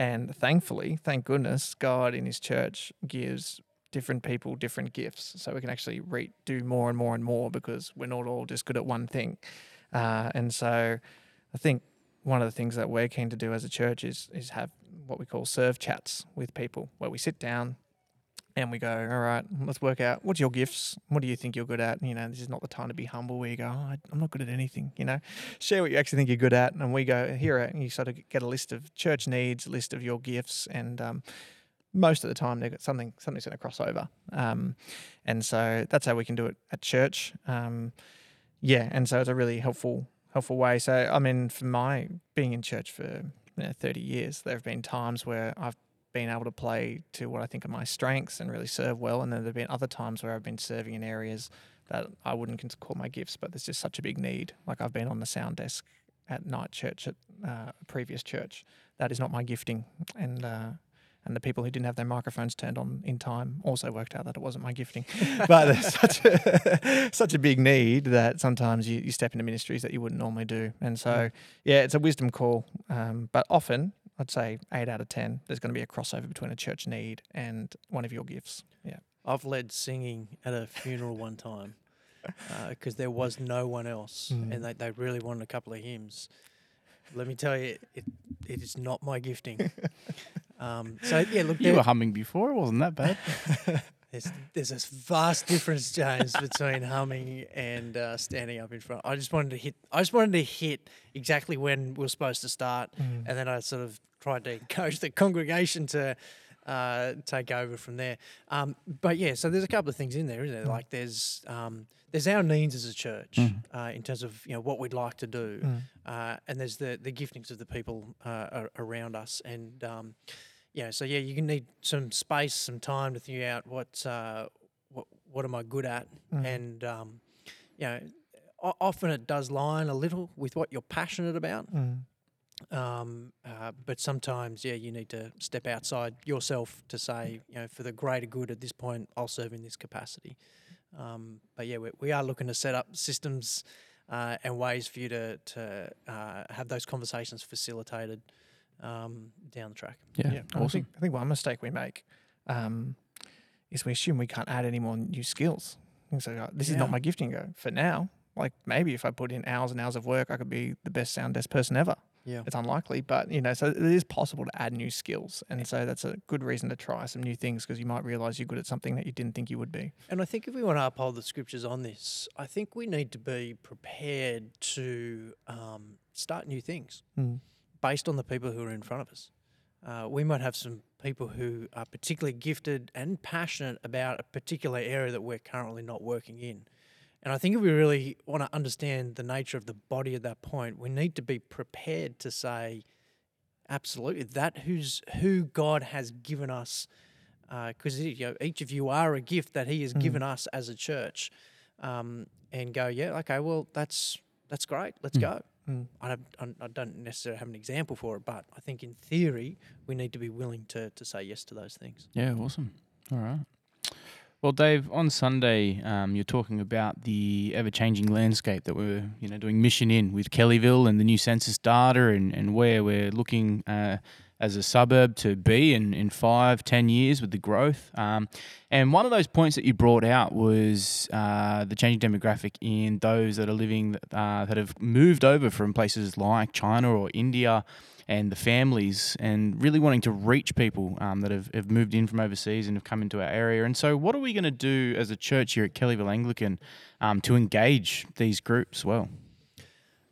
and 0.00 0.34
thankfully, 0.34 0.96
thank 0.96 1.26
goodness, 1.26 1.74
God 1.74 2.14
in 2.14 2.24
His 2.24 2.40
church 2.40 2.90
gives 3.06 3.60
different 3.92 4.22
people 4.22 4.56
different 4.56 4.94
gifts, 4.94 5.34
so 5.36 5.52
we 5.52 5.60
can 5.60 5.68
actually 5.68 6.00
re- 6.00 6.30
do 6.46 6.60
more 6.64 6.88
and 6.88 6.96
more 6.96 7.14
and 7.14 7.22
more 7.22 7.50
because 7.50 7.92
we're 7.94 8.06
not 8.06 8.26
all 8.26 8.46
just 8.46 8.64
good 8.64 8.78
at 8.78 8.86
one 8.86 9.06
thing. 9.06 9.36
Uh, 9.92 10.30
and 10.34 10.54
so, 10.54 10.98
I 11.54 11.58
think 11.58 11.82
one 12.22 12.40
of 12.40 12.48
the 12.48 12.52
things 12.52 12.76
that 12.76 12.88
we're 12.88 13.08
keen 13.08 13.28
to 13.28 13.36
do 13.36 13.52
as 13.52 13.62
a 13.62 13.68
church 13.68 14.02
is 14.02 14.30
is 14.32 14.50
have 14.50 14.70
what 15.06 15.18
we 15.18 15.26
call 15.26 15.44
serve 15.44 15.78
chats 15.78 16.24
with 16.34 16.54
people, 16.54 16.88
where 16.96 17.10
we 17.10 17.18
sit 17.18 17.38
down 17.38 17.76
and 18.56 18.70
we 18.70 18.78
go, 18.78 18.90
all 18.90 19.20
right, 19.20 19.44
let's 19.64 19.80
work 19.80 20.00
out 20.00 20.24
what's 20.24 20.40
your 20.40 20.50
gifts, 20.50 20.96
what 21.08 21.22
do 21.22 21.28
you 21.28 21.36
think 21.36 21.56
you're 21.56 21.64
good 21.64 21.80
at. 21.80 22.02
You 22.02 22.14
know, 22.14 22.28
this 22.28 22.40
is 22.40 22.48
not 22.48 22.60
the 22.60 22.68
time 22.68 22.88
to 22.88 22.94
be 22.94 23.04
humble 23.04 23.38
where 23.38 23.50
you 23.50 23.56
go, 23.56 23.72
oh, 23.72 23.94
I'm 24.12 24.20
not 24.20 24.30
good 24.30 24.42
at 24.42 24.48
anything. 24.48 24.92
You 24.96 25.04
know, 25.04 25.20
share 25.58 25.82
what 25.82 25.90
you 25.90 25.96
actually 25.96 26.18
think 26.18 26.28
you're 26.28 26.36
good 26.36 26.52
at, 26.52 26.74
and 26.74 26.92
we 26.92 27.04
go 27.04 27.34
here. 27.34 27.58
And 27.58 27.82
you 27.82 27.90
sort 27.90 28.08
of 28.08 28.18
get 28.28 28.42
a 28.42 28.46
list 28.46 28.72
of 28.72 28.94
church 28.94 29.26
needs, 29.28 29.66
list 29.66 29.92
of 29.92 30.02
your 30.02 30.20
gifts, 30.20 30.66
and 30.70 31.00
um, 31.00 31.22
most 31.92 32.24
of 32.24 32.28
the 32.28 32.34
time 32.34 32.60
they've 32.60 32.70
got 32.70 32.80
something 32.82 33.12
something's 33.18 33.44
going 33.44 33.52
to 33.52 33.58
cross 33.58 33.80
over. 33.80 34.08
Um, 34.32 34.76
and 35.24 35.44
so 35.44 35.86
that's 35.88 36.06
how 36.06 36.14
we 36.14 36.24
can 36.24 36.34
do 36.34 36.46
it 36.46 36.56
at 36.72 36.82
church. 36.82 37.32
Um, 37.46 37.92
yeah, 38.60 38.88
and 38.92 39.08
so 39.08 39.20
it's 39.20 39.28
a 39.28 39.34
really 39.34 39.60
helpful 39.60 40.06
helpful 40.32 40.56
way. 40.56 40.78
So 40.78 41.10
I 41.12 41.18
mean, 41.18 41.48
for 41.48 41.64
my 41.64 42.08
being 42.34 42.52
in 42.52 42.62
church 42.62 42.90
for 42.90 43.24
you 43.56 43.64
know, 43.64 43.72
30 43.78 44.00
years, 44.00 44.42
there 44.42 44.54
have 44.54 44.64
been 44.64 44.82
times 44.82 45.26
where 45.26 45.54
I've 45.56 45.76
been 46.12 46.28
able 46.28 46.44
to 46.44 46.52
play 46.52 47.00
to 47.14 47.26
what 47.26 47.42
I 47.42 47.46
think 47.46 47.64
are 47.64 47.68
my 47.68 47.84
strengths 47.84 48.40
and 48.40 48.50
really 48.50 48.66
serve 48.66 48.98
well, 48.98 49.22
and 49.22 49.32
then 49.32 49.40
there 49.40 49.48
have 49.48 49.54
been 49.54 49.70
other 49.70 49.86
times 49.86 50.22
where 50.22 50.34
I've 50.34 50.42
been 50.42 50.58
serving 50.58 50.94
in 50.94 51.02
areas 51.02 51.50
that 51.90 52.06
I 52.24 52.34
wouldn't 52.34 52.62
call 52.80 52.96
my 52.98 53.08
gifts, 53.08 53.36
but 53.36 53.52
there's 53.52 53.64
just 53.64 53.80
such 53.80 53.98
a 53.98 54.02
big 54.02 54.18
need. 54.18 54.54
Like 54.66 54.80
I've 54.80 54.92
been 54.92 55.08
on 55.08 55.20
the 55.20 55.26
sound 55.26 55.56
desk 55.56 55.84
at 56.28 56.46
night 56.46 56.72
church 56.72 57.08
at 57.08 57.16
uh, 57.44 57.72
a 57.80 57.84
previous 57.86 58.22
church. 58.22 58.64
That 58.98 59.10
is 59.10 59.18
not 59.18 59.30
my 59.30 59.42
gifting, 59.42 59.84
and 60.16 60.44
uh, 60.44 60.70
and 61.24 61.36
the 61.36 61.40
people 61.40 61.64
who 61.64 61.70
didn't 61.70 61.86
have 61.86 61.96
their 61.96 62.06
microphones 62.06 62.54
turned 62.54 62.78
on 62.78 63.02
in 63.04 63.18
time 63.18 63.60
also 63.62 63.90
worked 63.92 64.14
out 64.14 64.24
that 64.24 64.36
it 64.36 64.40
wasn't 64.40 64.64
my 64.64 64.72
gifting. 64.72 65.04
but 65.48 65.66
there's 65.66 65.94
such 65.94 66.24
a, 66.24 67.10
such 67.12 67.34
a 67.34 67.38
big 67.38 67.58
need 67.58 68.04
that 68.04 68.40
sometimes 68.40 68.88
you, 68.88 69.00
you 69.00 69.12
step 69.12 69.34
into 69.34 69.44
ministries 69.44 69.82
that 69.82 69.92
you 69.92 70.00
wouldn't 70.00 70.18
normally 70.18 70.44
do, 70.44 70.72
and 70.80 70.98
so 70.98 71.30
yeah, 71.64 71.82
it's 71.82 71.94
a 71.94 71.98
wisdom 71.98 72.30
call. 72.30 72.66
Um, 72.88 73.28
but 73.32 73.46
often, 73.50 73.92
I'd 74.20 74.30
say 74.30 74.58
eight 74.72 74.88
out 74.88 75.00
of 75.00 75.08
ten, 75.08 75.40
there's 75.48 75.58
going 75.58 75.70
to 75.74 75.78
be 75.78 75.82
a 75.82 75.86
crossover 75.86 76.28
between 76.28 76.52
a 76.52 76.56
church 76.56 76.86
need 76.86 77.22
and 77.34 77.74
one 77.88 78.04
of 78.04 78.12
your 78.12 78.22
gifts. 78.24 78.62
Yeah. 78.84 78.98
I've 79.24 79.44
led 79.44 79.72
singing 79.72 80.28
at 80.44 80.54
a 80.54 80.66
funeral 80.68 81.16
one 81.16 81.36
time 81.36 81.74
because 82.68 82.94
there 82.96 83.10
was 83.10 83.40
no 83.40 83.66
one 83.66 83.86
else, 83.86 84.30
Mm. 84.32 84.52
and 84.54 84.64
they, 84.64 84.72
they 84.74 84.90
really 84.92 85.18
wanted 85.20 85.42
a 85.42 85.46
couple 85.46 85.72
of 85.72 85.80
hymns. 85.80 86.28
Let 87.14 87.26
me 87.26 87.34
tell 87.34 87.56
you, 87.56 87.76
it, 87.94 88.04
it 88.46 88.62
is 88.62 88.76
not 88.78 89.02
my 89.02 89.18
gifting. 89.18 89.72
Um, 90.60 90.98
so 91.02 91.20
yeah, 91.32 91.40
look, 91.44 91.58
You 91.58 91.68
there- 91.68 91.76
were 91.76 91.82
humming 91.82 92.12
before, 92.12 92.50
it 92.50 92.52
wasn't 92.54 92.80
that 92.80 92.94
bad. 92.94 93.16
there's 94.10 94.28
there's 94.54 94.68
this 94.70 94.86
vast 94.86 95.46
difference, 95.46 95.92
James, 95.92 96.32
between 96.36 96.82
humming 96.82 97.44
and 97.54 97.96
uh, 97.96 98.16
standing 98.16 98.58
up 98.60 98.72
in 98.72 98.80
front. 98.80 99.02
I 99.04 99.14
just 99.16 99.32
wanted 99.32 99.50
to 99.50 99.56
hit. 99.56 99.74
I 99.92 100.00
just 100.00 100.12
wanted 100.12 100.32
to 100.32 100.42
hit 100.42 100.90
exactly 101.14 101.56
when 101.56 101.94
we 101.94 102.02
were 102.02 102.08
supposed 102.08 102.40
to 102.42 102.48
start, 102.48 102.90
Mm. 103.00 103.24
and 103.26 103.38
then 103.38 103.48
I 103.48 103.60
sort 103.60 103.82
of 103.82 104.00
tried 104.20 104.44
to 104.44 104.52
encourage 104.52 104.98
the 105.00 105.10
congregation 105.10 105.86
to 105.88 106.16
uh, 106.66 107.14
take 107.24 107.50
over 107.50 107.76
from 107.76 107.96
there. 107.96 108.18
Um, 108.48 108.76
but 109.00 109.16
yeah, 109.16 109.34
so 109.34 109.48
there's 109.48 109.64
a 109.64 109.68
couple 109.68 109.88
of 109.88 109.96
things 109.96 110.14
in 110.16 110.26
there, 110.26 110.44
isn't 110.44 110.54
there? 110.54 110.64
Mm. 110.66 110.68
Like 110.68 110.90
there's 110.90 111.42
um, 111.46 111.86
there's 112.12 112.26
our 112.26 112.42
needs 112.42 112.74
as 112.74 112.84
a 112.86 112.94
church 112.94 113.36
Mm. 113.38 113.62
uh, 113.72 113.92
in 113.94 114.02
terms 114.02 114.22
of 114.24 114.44
you 114.46 114.52
know 114.54 114.60
what 114.60 114.78
we'd 114.80 114.92
like 114.92 115.16
to 115.18 115.26
do, 115.28 115.60
Mm. 115.62 115.80
uh, 116.06 116.36
and 116.48 116.58
there's 116.60 116.76
the 116.78 116.98
the 117.00 117.12
giftings 117.12 117.50
of 117.52 117.58
the 117.58 117.66
people 117.66 118.14
uh, 118.24 118.64
around 118.76 119.14
us, 119.14 119.40
and 119.44 119.82
um, 119.84 120.14
yeah, 120.72 120.90
so 120.90 121.04
yeah, 121.04 121.18
you 121.18 121.34
can 121.34 121.46
need 121.46 121.66
some 121.80 122.10
space, 122.12 122.54
some 122.54 122.78
time 122.80 123.14
to 123.14 123.20
figure 123.20 123.48
out 123.48 123.66
what 123.66 124.04
uh, 124.06 124.46
what 124.92 125.06
what 125.32 125.44
am 125.44 125.54
I 125.54 125.62
good 125.62 125.84
at, 125.86 126.06
Mm. 126.32 126.44
and 126.46 126.84
um, 126.84 127.20
you 127.78 127.86
know, 127.86 128.00
o- 128.62 128.74
often 128.80 129.10
it 129.10 129.26
does 129.26 129.50
line 129.50 129.88
a 129.88 129.94
little 129.94 130.30
with 130.36 130.54
what 130.56 130.68
you're 130.72 130.82
passionate 130.82 131.36
about, 131.36 131.66
Mm. 131.74 132.02
um, 132.70 133.32
uh, 133.44 133.72
but 133.86 133.98
sometimes 134.00 134.64
yeah, 134.64 134.74
you 134.74 134.92
need 134.92 135.08
to 135.10 135.32
step 135.38 135.66
outside 135.66 136.14
yourself 136.24 136.82
to 136.88 136.98
say 136.98 137.40
you 137.48 137.54
know 137.56 137.66
for 137.68 137.82
the 137.82 137.92
greater 137.92 138.26
good 138.26 138.50
at 138.50 138.60
this 138.60 138.72
point, 138.72 139.08
I'll 139.16 139.28
serve 139.28 139.52
in 139.52 139.62
this 139.62 139.76
capacity. 139.76 140.36
Um, 140.98 141.40
but 141.56 141.66
yeah, 141.66 141.78
we, 141.78 141.90
we 142.00 142.12
are 142.12 142.22
looking 142.24 142.48
to 142.48 142.54
set 142.54 142.74
up 142.74 142.88
systems 142.96 143.64
uh, 144.08 144.36
and 144.44 144.58
ways 144.58 144.86
for 144.88 145.00
you 145.00 145.08
to 145.08 145.38
to 145.38 145.90
uh, 146.08 146.44
have 146.50 146.68
those 146.68 146.84
conversations 146.84 147.42
facilitated 147.42 148.20
um, 148.82 149.32
down 149.50 149.70
the 149.70 149.74
track. 149.74 149.98
Yeah, 150.16 150.26
and 150.28 150.44
I 150.54 150.58
awesome. 150.58 150.68
think, 150.68 150.86
I 150.96 151.00
think 151.00 151.14
one 151.14 151.28
mistake 151.28 151.62
we 151.62 151.70
make 151.70 152.04
um, 152.46 152.96
is 153.70 153.84
we 153.84 153.92
assume 153.92 154.18
we 154.18 154.26
can't 154.26 154.48
add 154.48 154.64
any 154.64 154.78
more 154.78 154.96
new 154.96 155.22
skills. 155.22 155.76
And 156.10 156.22
so, 156.22 156.48
this 156.52 156.68
is 156.68 156.76
not 156.76 156.90
my 156.90 156.98
gifting. 156.98 157.30
Go 157.30 157.50
for 157.56 157.70
now. 157.70 158.08
Like 158.36 158.52
maybe 158.66 158.94
if 158.94 159.04
I 159.04 159.10
put 159.10 159.32
in 159.32 159.44
hours 159.46 159.70
and 159.70 159.80
hours 159.80 159.96
of 159.96 160.06
work, 160.06 160.30
I 160.30 160.36
could 160.36 160.48
be 160.50 160.74
the 160.84 160.90
best 160.90 161.12
sound 161.12 161.34
desk 161.34 161.50
person 161.50 161.76
ever. 161.76 161.94
Yeah. 162.24 162.42
It's 162.46 162.54
unlikely, 162.54 163.00
but 163.00 163.30
you 163.30 163.40
know, 163.40 163.54
so 163.54 163.66
it 163.66 163.76
is 163.78 164.04
possible 164.04 164.44
to 164.44 164.62
add 164.62 164.74
new 164.74 164.90
skills, 164.90 165.42
and 165.48 165.66
so 165.66 165.86
that's 165.86 166.04
a 166.04 166.16
good 166.26 166.44
reason 166.44 166.68
to 166.68 166.76
try 166.76 167.06
some 167.06 167.22
new 167.22 167.34
things 167.34 167.64
because 167.64 167.80
you 167.80 167.86
might 167.86 168.04
realize 168.04 168.38
you're 168.38 168.46
good 168.46 168.58
at 168.58 168.66
something 168.66 168.94
that 168.96 169.06
you 169.06 169.12
didn't 169.12 169.34
think 169.34 169.50
you 169.50 169.58
would 169.58 169.72
be. 169.72 169.92
And 170.10 170.20
I 170.20 170.26
think 170.26 170.46
if 170.46 170.54
we 170.54 170.62
want 170.62 170.76
to 170.78 170.84
uphold 170.84 171.14
the 171.14 171.22
scriptures 171.22 171.64
on 171.64 171.82
this, 171.82 172.28
I 172.36 172.46
think 172.46 172.76
we 172.76 172.86
need 172.86 173.10
to 173.12 173.18
be 173.18 173.56
prepared 173.62 174.50
to 174.60 175.32
um, 175.46 175.94
start 176.12 176.46
new 176.46 176.60
things 176.60 177.02
Mm. 177.18 177.40
Based 177.80 178.08
on 178.08 178.16
the 178.16 178.24
people 178.24 178.50
who 178.52 178.62
are 178.62 178.70
in 178.70 178.82
front 178.82 179.00
of 179.02 179.08
us. 179.10 179.30
Uh, 179.86 180.06
we 180.08 180.22
might 180.24 180.40
have 180.42 180.54
some 180.54 180.82
people 181.02 181.28
who 181.28 181.66
are 181.72 181.86
particularly 181.86 182.34
gifted 182.36 182.90
and 182.94 183.22
passionate 183.22 183.78
about 183.82 184.20
a 184.20 184.22
particular 184.24 184.78
area 184.78 185.10
that 185.10 185.22
we're 185.22 185.38
currently 185.38 185.82
not 185.82 186.02
working 186.02 186.38
in. 186.38 186.66
And 187.22 187.32
I 187.32 187.38
think 187.38 187.54
if 187.54 187.60
we 187.62 187.70
really 187.70 188.16
want 188.26 188.42
to 188.42 188.48
understand 188.54 189.14
the 189.16 189.22
nature 189.22 189.56
of 189.56 189.66
the 189.66 189.74
body 189.74 190.14
at 190.14 190.22
that 190.22 190.42
point, 190.42 190.78
we 190.78 190.88
need 190.90 191.14
to 191.16 191.22
be 191.22 191.38
prepared 191.38 192.18
to 192.20 192.30
say, 192.30 192.82
absolutely, 193.68 194.24
that 194.24 194.58
who's 194.58 195.00
who 195.20 195.44
God 195.44 195.82
has 195.82 196.10
given 196.10 196.50
us, 196.50 196.86
because 197.48 198.00
you 198.00 198.26
know, 198.26 198.34
each 198.40 198.60
of 198.60 198.70
you 198.70 198.88
are 198.88 199.14
a 199.14 199.20
gift 199.20 199.54
that 199.54 199.66
He 199.68 199.82
has 199.82 199.92
Mm. 199.94 200.00
given 200.00 200.22
us 200.22 200.46
as 200.52 200.68
a 200.68 200.74
church, 200.74 201.30
um, 201.80 202.26
and 202.52 202.74
go, 202.74 202.86
yeah, 202.88 203.16
okay, 203.18 203.38
well, 203.40 203.66
that's 203.72 204.18
that's 204.48 204.66
great, 204.66 204.94
let's 205.02 205.16
Mm. 205.16 205.20
go. 205.20 205.42
Mm. 205.70 205.86
I 206.00 206.08
don't, 206.08 206.56
I- 206.60 206.68
don't 206.68 206.96
necessarily 206.98 207.38
have 207.38 207.48
an 207.48 207.54
example 207.54 207.94
for 207.96 208.16
it, 208.16 208.24
but 208.24 208.44
I 208.56 208.60
think 208.60 208.82
in 208.82 208.94
theory 209.00 209.58
we 209.86 209.94
need 209.94 210.12
to 210.12 210.18
be 210.18 210.28
willing 210.28 210.64
to 210.68 210.90
to 210.90 211.04
say 211.04 211.22
yes 211.22 211.44
to 211.44 211.54
those 211.54 211.76
things. 211.76 212.08
Yeah, 212.12 212.34
awesome. 212.34 212.72
All 213.12 213.18
right. 213.18 213.40
Well, 214.42 214.52
Dave, 214.52 214.90
on 214.90 215.10
Sunday, 215.10 215.82
um, 215.84 216.14
you're 216.14 216.24
talking 216.24 216.60
about 216.60 217.02
the 217.04 217.52
ever-changing 217.54 218.06
landscape 218.06 218.64
that 218.64 218.74
we're, 218.74 219.04
you 219.20 219.28
know, 219.28 219.36
doing 219.36 219.60
mission 219.60 219.90
in 219.90 220.12
with 220.12 220.30
Kellyville 220.30 220.88
and 220.88 220.98
the 220.98 221.04
new 221.04 221.18
census 221.18 221.58
data, 221.58 222.06
and, 222.08 222.34
and 222.34 222.54
where 222.54 222.82
we're 222.82 223.10
looking 223.10 223.62
uh, 223.66 223.98
as 224.40 224.56
a 224.56 224.62
suburb 224.62 225.14
to 225.16 225.36
be 225.36 225.74
in, 225.74 225.92
in 225.92 226.10
five, 226.10 226.64
ten 226.64 226.88
years 226.88 227.20
with 227.20 227.30
the 227.30 227.38
growth. 227.38 227.90
Um, 227.94 228.28
and 228.70 228.92
one 228.92 229.04
of 229.04 229.10
those 229.10 229.26
points 229.26 229.56
that 229.56 229.64
you 229.64 229.74
brought 229.74 230.04
out 230.04 230.32
was 230.32 231.08
uh, 231.12 231.64
the 231.64 231.76
changing 231.76 232.00
demographic 232.00 232.56
in 232.60 232.98
those 232.98 233.36
that 233.36 233.48
are 233.48 233.54
living 233.54 233.96
uh, 234.12 234.46
that 234.46 234.56
have 234.56 234.80
moved 234.80 235.24
over 235.24 235.50
from 235.50 235.74
places 235.74 236.16
like 236.16 236.52
China 236.52 236.90
or 236.90 237.10
India 237.12 237.64
and 238.08 238.32
the 238.32 238.36
families, 238.36 239.16
and 239.20 239.62
really 239.62 239.78
wanting 239.78 240.00
to 240.00 240.10
reach 240.10 240.56
people 240.56 240.98
um, 241.00 241.20
that 241.20 241.30
have, 241.30 241.48
have 241.54 241.70
moved 241.70 241.94
in 241.94 242.08
from 242.08 242.18
overseas 242.18 242.66
and 242.66 242.76
have 242.76 242.82
come 242.82 243.02
into 243.02 243.22
our 243.22 243.28
area. 243.28 243.64
And 243.64 243.76
so, 243.76 243.96
what 243.96 244.16
are 244.16 244.18
we 244.18 244.32
going 244.32 244.42
to 244.42 244.50
do 244.50 244.96
as 244.98 245.12
a 245.12 245.16
church 245.16 245.52
here 245.52 245.64
at 245.64 245.74
Kellyville 245.74 246.10
Anglican 246.10 246.58
um, 247.00 247.20
to 247.20 247.36
engage 247.36 248.06
these 248.16 248.40
groups 248.40 248.84
well? 248.84 249.08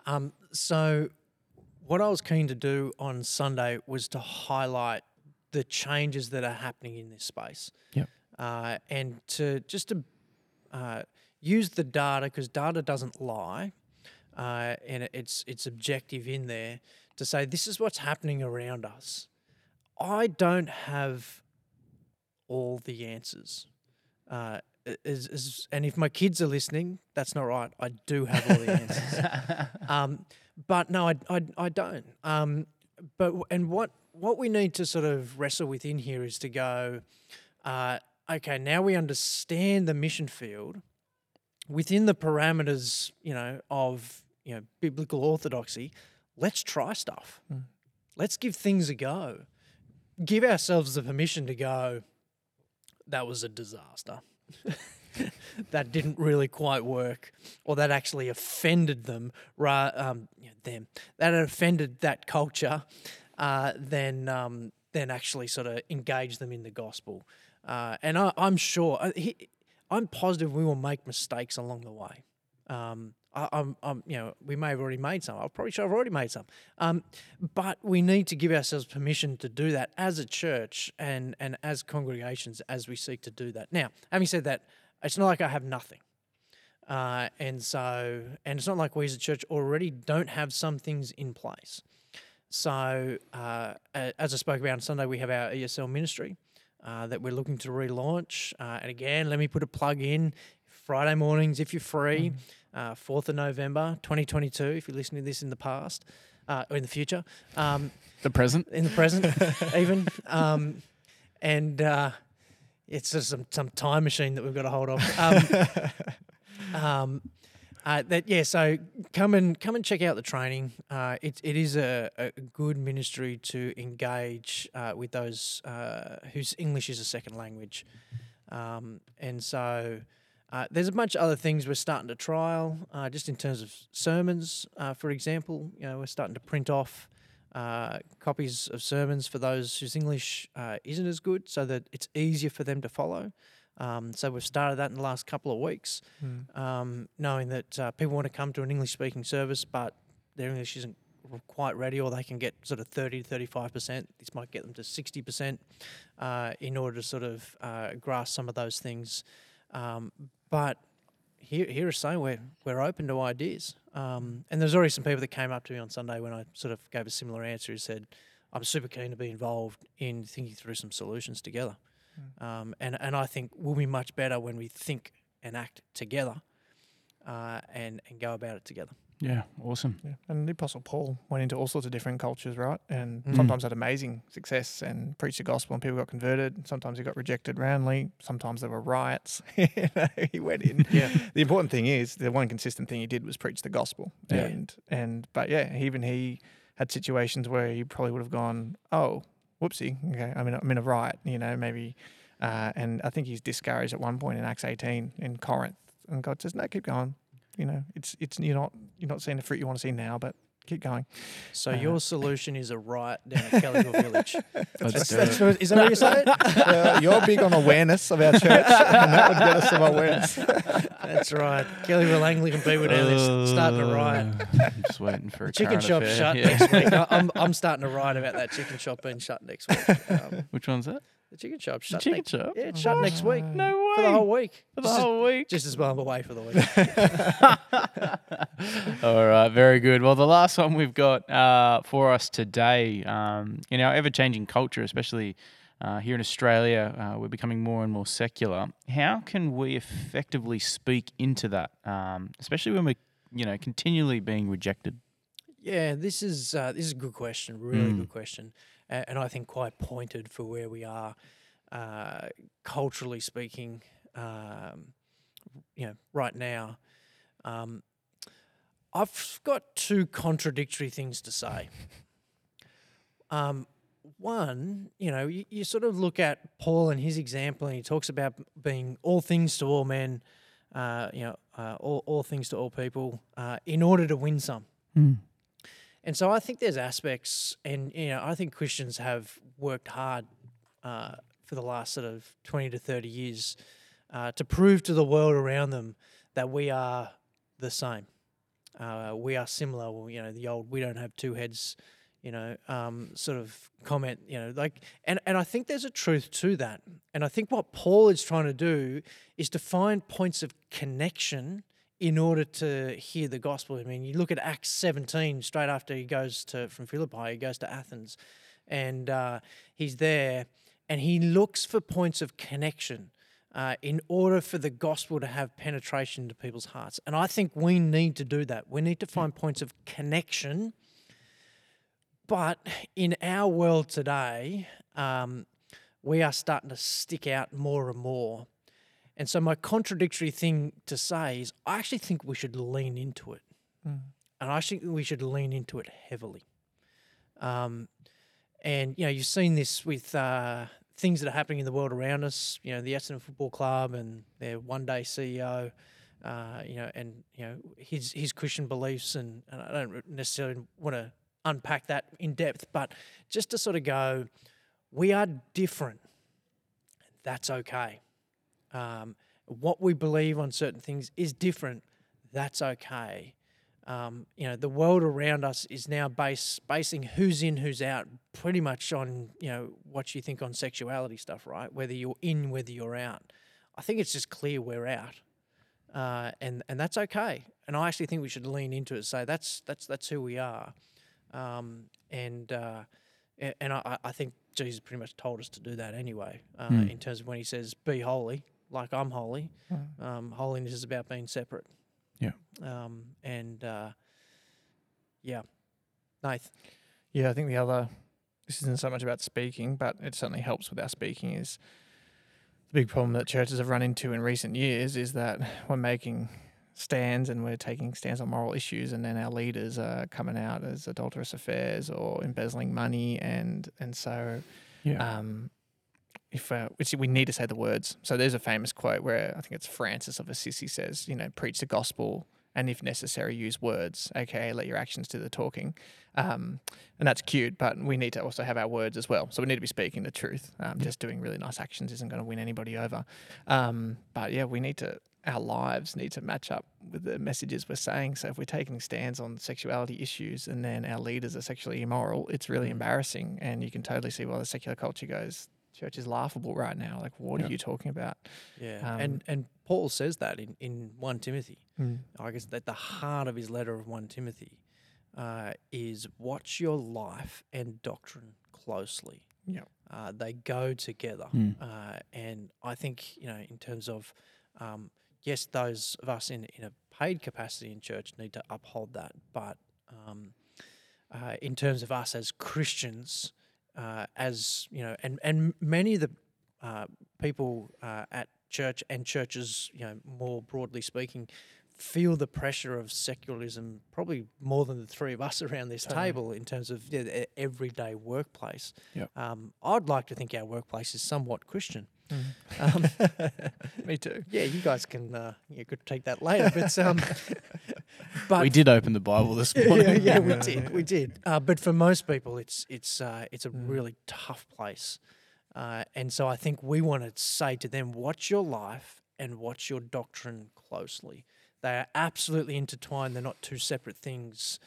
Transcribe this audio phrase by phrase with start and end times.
[0.06, 1.08] Um, so,
[1.88, 5.02] what I was keen to do on Sunday was to highlight
[5.52, 7.70] the changes that are happening in this space.
[7.94, 8.08] Yep.
[8.38, 10.04] Uh, and to just to
[10.72, 11.02] uh,
[11.40, 13.72] use the data because data doesn't lie,
[14.36, 16.80] uh, and it's it's objective in there
[17.16, 19.26] to say this is what's happening around us.
[19.98, 21.42] I don't have
[22.46, 23.66] all the answers.
[25.04, 27.70] Is, is, and if my kids are listening, that's not right.
[27.78, 29.68] I do have all the answers.
[29.88, 30.24] um,
[30.66, 32.06] but no, I, I, I don't.
[32.24, 32.66] Um,
[33.16, 37.00] but and what what we need to sort of wrestle within here is to go,
[37.64, 37.98] uh,
[38.30, 40.80] okay, now we understand the mission field
[41.68, 45.92] within the parameters, you know, of you know biblical orthodoxy.
[46.36, 47.40] Let's try stuff.
[47.52, 47.62] Mm.
[48.16, 49.42] Let's give things a go.
[50.24, 52.02] Give ourselves the permission to go.
[53.06, 54.20] That was a disaster.
[55.70, 57.32] that didn't really quite work,
[57.64, 60.28] or that actually offended them, um,
[60.64, 60.86] them,
[61.18, 62.84] that offended that culture,
[63.38, 67.26] uh, then um, then actually sort of engage them in the gospel.
[67.66, 69.36] Uh, and I, I'm sure, he,
[69.90, 72.24] I'm positive we will make mistakes along the way.
[72.68, 75.38] Um, I, I'm, I'm, you know, we may have already made some.
[75.38, 76.46] I'm probably sure I've already made some.
[76.78, 77.02] Um,
[77.54, 81.56] but we need to give ourselves permission to do that as a church and and
[81.62, 83.68] as congregations as we seek to do that.
[83.72, 84.62] Now, having said that,
[85.02, 85.98] it's not like I have nothing.
[86.88, 90.78] Uh, and so, and it's not like we as a church already don't have some
[90.78, 91.82] things in place.
[92.50, 96.36] So, uh, as I spoke about on Sunday, we have our ESL ministry
[96.82, 98.54] uh, that we're looking to relaunch.
[98.58, 100.32] Uh, and again, let me put a plug in
[100.66, 102.32] Friday mornings if you're free,
[102.78, 106.04] uh, 4th of November 2022, if you're listening to this in the past
[106.46, 107.24] uh, or in the future.
[107.56, 107.90] Um,
[108.22, 108.68] The present.
[108.68, 109.26] in the present,
[109.76, 110.06] even.
[110.26, 110.82] Um,
[111.42, 112.12] and uh,
[112.86, 115.18] it's just some, some time machine that we've got to hold of.
[115.18, 117.22] Um, um,
[117.84, 118.76] uh, that yeah, so
[119.12, 120.72] come and come and check out the training.
[120.90, 126.54] Uh, it it is a, a good ministry to engage uh, with those uh, whose
[126.58, 127.86] English is a second language,
[128.50, 130.00] um, and so.
[130.50, 133.60] Uh, there's a bunch of other things we're starting to trial, uh, just in terms
[133.60, 135.70] of sermons, uh, for example.
[135.78, 137.06] You know, we're starting to print off
[137.54, 142.08] uh, copies of sermons for those whose English uh, isn't as good, so that it's
[142.14, 143.32] easier for them to follow.
[143.76, 146.58] Um, so we've started that in the last couple of weeks, Mm.
[146.58, 149.94] um, knowing that uh, people want to come to an English speaking service, but
[150.34, 150.96] their English isn't
[151.46, 154.08] quite ready, or they can get sort of 30 to 35 percent.
[154.18, 155.60] This might get them to 60 percent
[156.18, 159.24] uh, in order to sort of uh, grasp some of those things.
[159.72, 160.10] Um,
[160.50, 160.78] but
[161.38, 163.74] here, here is saying we're we're open to ideas.
[163.94, 166.44] Um, and there's already some people that came up to me on Sunday when I
[166.52, 167.72] sort of gave a similar answer.
[167.72, 168.06] Who said,
[168.52, 171.76] "I'm super keen to be involved in thinking through some solutions together."
[172.40, 176.42] Um, and and I think we'll be much better when we think and act together,
[177.26, 178.92] uh, and and go about it together.
[179.20, 179.98] Yeah, awesome.
[180.04, 180.12] Yeah.
[180.28, 182.80] And the Apostle Paul went into all sorts of different cultures, right?
[182.88, 183.34] And Mm.
[183.36, 186.68] sometimes had amazing success and preached the gospel and people got converted.
[186.68, 188.10] Sometimes he got rejected roundly.
[188.20, 189.42] Sometimes there were riots.
[189.56, 190.86] You know, he went in.
[190.90, 191.10] Yeah.
[191.34, 194.12] The important thing is the one consistent thing he did was preach the gospel.
[194.30, 194.44] Yeah.
[194.44, 196.40] And and but yeah, even he
[196.76, 199.22] had situations where he probably would have gone, oh,
[199.60, 201.96] whoopsie, okay, I'm in a, I'm in a riot, you know, maybe.
[202.40, 205.74] Uh, and I think he's discouraged at one point in Acts 18 in Corinth,
[206.08, 207.16] and God says, no, keep going.
[207.58, 209.90] You know, it's it's you're not you're not seeing the fruit you want to see
[209.92, 210.34] now, but
[210.66, 211.04] keep going.
[211.52, 214.36] So Uh, your solution is a riot down at Kellyville Village.
[214.80, 215.44] Let's That's it.
[215.44, 216.24] what- is that what you're saying?
[216.68, 220.34] Uh, you're big on awareness of our church, and that would get us some awareness.
[220.34, 221.66] That's right.
[221.84, 224.26] Kellyville Anglican people down there starting a riot.
[224.40, 226.16] Uh, I'm just waiting for a Chicken shop affair.
[226.16, 226.46] shut Yeah.
[226.58, 226.92] next week.
[226.92, 230.10] I- I'm I'm starting to riot about that chicken shop being shut next week.
[230.10, 231.02] Um, Which one's that?
[231.30, 232.00] The chicken shop shut.
[232.00, 232.52] chicken next, shop?
[232.56, 233.44] Yeah, it's shut next week.
[233.44, 233.92] No way.
[233.96, 234.64] For the whole week.
[234.74, 235.48] For the Just as- whole week.
[235.48, 236.56] Just as well I'm away for the week.
[239.02, 240.02] All right, very good.
[240.02, 244.46] Well, the last one we've got uh, for us today, um, in our ever changing
[244.46, 245.36] culture, especially
[245.80, 248.68] uh, here in Australia, uh, we're becoming more and more secular.
[248.88, 252.94] How can we effectively speak into that, um, especially when we're
[253.32, 254.98] you know continually being rejected?
[255.60, 257.98] Yeah, this is uh, this is a good question, really Mm.
[257.98, 258.52] good question,
[258.88, 261.14] and, I think quite pointed for where we are,
[261.70, 262.28] uh,
[262.64, 263.82] culturally speaking.
[264.14, 264.94] Um,
[265.74, 266.78] you know, right now,
[267.44, 267.82] um,
[268.92, 271.68] I've got two contradictory things to say.
[273.30, 273.66] Um,
[274.16, 277.82] one, you know, you, you sort of look at Paul and his example, and he
[277.82, 280.22] talks about being all things to all men,
[280.74, 284.40] uh, you know, uh, all, all things to all people, uh, in order to win
[284.40, 284.64] some.
[284.96, 285.18] And
[286.08, 290.24] And so I think there's aspects, and you know, I think Christians have worked hard
[290.82, 293.58] uh, for the last sort of 20 to 30 years
[294.10, 295.96] uh, to prove to the world around them
[296.32, 297.10] that we are
[297.58, 298.06] the same.
[298.80, 299.92] Uh, we are similar.
[299.92, 301.76] Well, you know, the old "we don't have two heads,"
[302.22, 304.20] you know, um, sort of comment.
[304.26, 306.80] You know, like, and and I think there's a truth to that.
[307.12, 309.02] And I think what Paul is trying to do
[309.36, 311.64] is to find points of connection
[312.00, 313.76] in order to hear the gospel.
[313.76, 317.36] I mean, you look at Acts 17, straight after he goes to from Philippi, he
[317.36, 318.16] goes to Athens,
[318.66, 319.40] and uh,
[319.74, 320.46] he's there,
[320.88, 323.10] and he looks for points of connection.
[323.54, 327.00] Uh, in order for the gospel to have penetration into people's hearts.
[327.06, 328.68] And I think we need to do that.
[328.68, 330.74] We need to find points of connection.
[332.26, 332.58] But
[332.94, 335.46] in our world today, um,
[336.02, 338.46] we are starting to stick out more and more.
[339.18, 343.32] And so, my contradictory thing to say is, I actually think we should lean into
[343.32, 343.42] it.
[343.86, 343.98] Mm.
[344.40, 346.44] And I think we should lean into it heavily.
[347.40, 347.88] Um,
[348.62, 351.92] and, you know, you've seen this with uh, things that are happening in the world
[351.92, 355.72] around us, you know, the Essendon Football Club and their one day CEO,
[356.24, 359.16] uh, you know, and, you know, his, his Christian beliefs.
[359.16, 361.10] And, and I don't necessarily want to
[361.44, 362.92] unpack that in depth, but
[363.28, 364.26] just to sort of go,
[364.92, 366.00] we are different.
[367.24, 368.00] That's okay.
[368.72, 371.82] Um, what we believe on certain things is different.
[372.32, 373.34] That's okay.
[373.86, 378.06] Um, you know, the world around us is now base, basing who's in, who's out,
[378.34, 381.72] pretty much on you know what you think on sexuality stuff, right?
[381.72, 383.32] Whether you're in, whether you're out.
[383.76, 385.14] I think it's just clear we're out,
[385.94, 387.46] uh, and and that's okay.
[387.66, 390.36] And I actually think we should lean into it, say that's that's that's who we
[390.36, 390.74] are,
[391.32, 392.82] um, and uh,
[393.38, 396.90] and I, I think Jesus pretty much told us to do that anyway, uh, Mm.
[396.90, 400.02] in terms of when he says, "Be holy, like I'm holy." Mm.
[400.02, 401.66] Um, holiness is about being separate.
[402.20, 402.32] Yeah.
[402.62, 403.90] Um, and uh,
[405.22, 405.42] yeah,
[406.22, 406.50] Nath.
[407.12, 407.88] Yeah, I think the other,
[408.46, 411.58] this isn't so much about speaking, but it certainly helps with our speaking, is
[412.70, 416.28] the big problem that churches have run into in recent years is that we're making
[416.74, 420.62] stands and we're taking stands on moral issues, and then our leaders are coming out
[420.64, 424.42] as adulterous affairs or embezzling money, and and so
[424.82, 425.18] Yeah.
[425.18, 425.50] um,
[426.30, 427.96] if uh, which we need to say the words.
[428.02, 431.30] So there's a famous quote where I think it's Francis of Assisi says, you know,
[431.34, 435.74] preach the gospel and if necessary use words, aka let your actions do the talking.
[436.16, 436.58] Um,
[436.98, 439.28] and that's cute, but we need to also have our words as well.
[439.30, 440.50] So we need to be speaking the truth.
[440.58, 443.04] Um, Just doing really nice actions isn't going to win anybody over.
[443.46, 444.98] Um, but yeah, we need to.
[445.26, 448.16] Our lives need to match up with the messages we're saying.
[448.16, 452.28] So if we're taking stands on sexuality issues and then our leaders are sexually immoral,
[452.28, 453.38] it's really embarrassing.
[453.42, 456.98] And you can totally see why the secular culture goes, church is laughable right now.
[457.00, 457.46] Like, what Yeah.
[457.46, 458.16] are you talking about?
[458.60, 458.78] Yeah.
[458.94, 461.58] Um, and and Paul says that in, in 1 Timothy.
[461.80, 461.98] Mm.
[462.18, 464.58] I guess that the heart of his letter of 1 Timothy
[465.16, 469.22] uh, is watch your life and doctrine closely.
[469.46, 469.60] Yeah.
[469.90, 471.28] Uh, they go together.
[471.34, 471.54] Mm.
[471.60, 474.12] Uh, and I think, you know, in terms of,
[474.60, 474.90] um,
[475.22, 479.12] yes, those of us in, in a paid capacity in church need to uphold that.
[479.32, 479.56] But
[480.06, 480.32] um,
[481.12, 483.32] uh, in terms of us as Christians,
[483.78, 486.10] uh, as, you know, and, and many of the
[486.62, 486.86] uh,
[487.22, 491.28] people uh, at church and churches, you know, more broadly speaking,
[491.76, 496.32] feel the pressure of secularism probably more than the three of us around this table
[496.32, 498.74] in terms of yeah, the everyday workplace.
[498.94, 499.10] Yep.
[499.16, 501.86] Um, I'd like to think our workplace is somewhat Christian.
[502.10, 502.24] Um,
[502.58, 502.86] Um,
[503.84, 504.24] Me too.
[504.30, 506.98] yeah, you guys can uh, you could take that later, but um,
[508.28, 510.02] but we did open the Bible this morning.
[510.02, 511.18] yeah, we did, we did.
[511.26, 513.68] Uh, but for most people, it's it's uh, it's a Mm.
[513.68, 514.98] really tough place,
[515.54, 519.38] uh, and so I think we want to say to them, watch your life and
[519.38, 521.24] watch your doctrine closely.
[521.62, 523.14] They are absolutely intertwined.
[523.16, 524.60] They're not two separate things.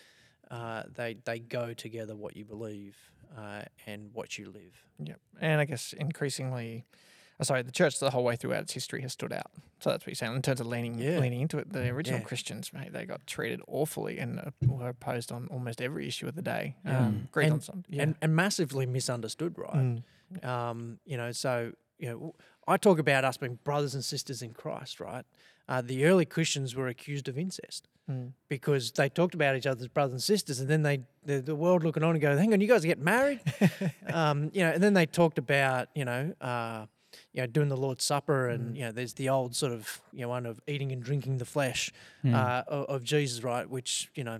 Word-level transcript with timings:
Uh, 0.49 0.83
they 0.93 1.15
they 1.23 1.39
go 1.39 1.73
together. 1.73 2.15
What 2.15 2.35
you 2.35 2.43
believe 2.45 2.97
uh, 3.37 3.61
and 3.87 4.09
what 4.13 4.37
you 4.37 4.47
live. 4.51 4.83
Yep. 5.03 5.19
And 5.39 5.61
I 5.61 5.65
guess 5.65 5.93
increasingly, 5.93 6.83
oh, 7.41 7.43
sorry, 7.43 7.63
the 7.63 7.71
church 7.71 7.99
the 7.99 8.11
whole 8.11 8.23
way 8.23 8.35
throughout 8.35 8.61
its 8.61 8.73
history 8.73 9.01
has 9.01 9.11
stood 9.13 9.33
out. 9.33 9.51
So 9.79 9.89
that's 9.89 10.03
what 10.03 10.07
you're 10.09 10.15
saying 10.15 10.35
in 10.35 10.41
terms 10.43 10.61
of 10.61 10.67
leaning 10.67 10.99
Yeah. 10.99 11.17
leaning 11.19 11.41
into 11.41 11.57
it. 11.57 11.73
The 11.73 11.89
original 11.89 12.19
Yeah. 12.19 12.25
Christians, 12.25 12.71
mate, 12.71 12.93
they 12.93 13.05
got 13.05 13.25
treated 13.25 13.61
awfully 13.67 14.19
and 14.19 14.39
uh, 14.39 14.51
were 14.67 14.89
opposed 14.89 15.31
on 15.31 15.47
almost 15.47 15.81
every 15.81 16.07
issue 16.07 16.27
of 16.27 16.35
the 16.35 16.41
day. 16.43 16.75
Um, 16.85 17.27
on 17.35 17.43
And- 17.43 17.63
some, 17.63 17.83
yeah. 17.89 18.03
And 18.03 18.15
and 18.21 18.35
massively 18.35 18.85
misunderstood, 18.85 19.57
right? 19.57 19.73
Mm. 19.75 20.45
Um, 20.45 20.99
you 21.05 21.17
know, 21.17 21.31
so 21.31 21.73
you 21.97 22.09
know, 22.09 22.35
I 22.67 22.77
talk 22.77 22.99
about 22.99 23.25
us 23.25 23.37
being 23.37 23.59
brothers 23.63 23.93
and 23.95 24.03
sisters 24.05 24.41
in 24.41 24.53
Christ, 24.53 24.99
right? 24.99 25.25
Uh, 25.67 25.81
the 25.81 26.05
early 26.05 26.25
Christians 26.25 26.75
were 26.75 26.87
accused 26.87 27.27
of 27.27 27.37
incest 27.37 27.87
Mm. 28.09 28.33
because 28.49 28.91
they 28.93 29.07
talked 29.09 29.35
about 29.35 29.55
each 29.55 29.67
other 29.67 29.81
as 29.81 29.87
brothers 29.87 30.13
and 30.13 30.23
sisters, 30.23 30.59
and 30.59 30.67
then 30.69 30.81
they 30.83 31.01
the, 31.23 31.39
the 31.41 31.55
world 31.55 31.83
looking 31.83 32.03
on 32.03 32.11
and 32.11 32.21
go, 32.21 32.35
"Hang 32.35 32.51
on, 32.53 32.59
you 32.61 32.67
guys 32.67 32.83
get 32.83 32.97
married?" 32.99 33.39
um, 34.07 34.49
you 34.53 34.61
know, 34.61 34.71
and 34.71 34.81
then 34.83 34.93
they 34.93 35.05
talked 35.05 35.37
about 35.37 35.89
you 35.95 36.05
know. 36.05 36.33
Uh, 36.41 36.85
you 37.33 37.41
know, 37.41 37.47
doing 37.47 37.69
the 37.69 37.77
Lord's 37.77 38.03
Supper, 38.03 38.47
and 38.49 38.73
Mm. 38.73 38.77
you 38.77 38.81
know, 38.85 38.91
there's 38.91 39.13
the 39.13 39.29
old 39.29 39.55
sort 39.55 39.71
of 39.73 40.01
you 40.13 40.21
know 40.21 40.29
one 40.29 40.45
of 40.45 40.59
eating 40.67 40.91
and 40.91 41.01
drinking 41.03 41.37
the 41.37 41.45
flesh 41.45 41.91
Mm. 42.23 42.33
uh, 42.33 42.63
of, 42.67 42.85
of 42.87 43.03
Jesus, 43.03 43.43
right? 43.43 43.69
Which 43.69 44.09
you 44.15 44.23
know, 44.23 44.39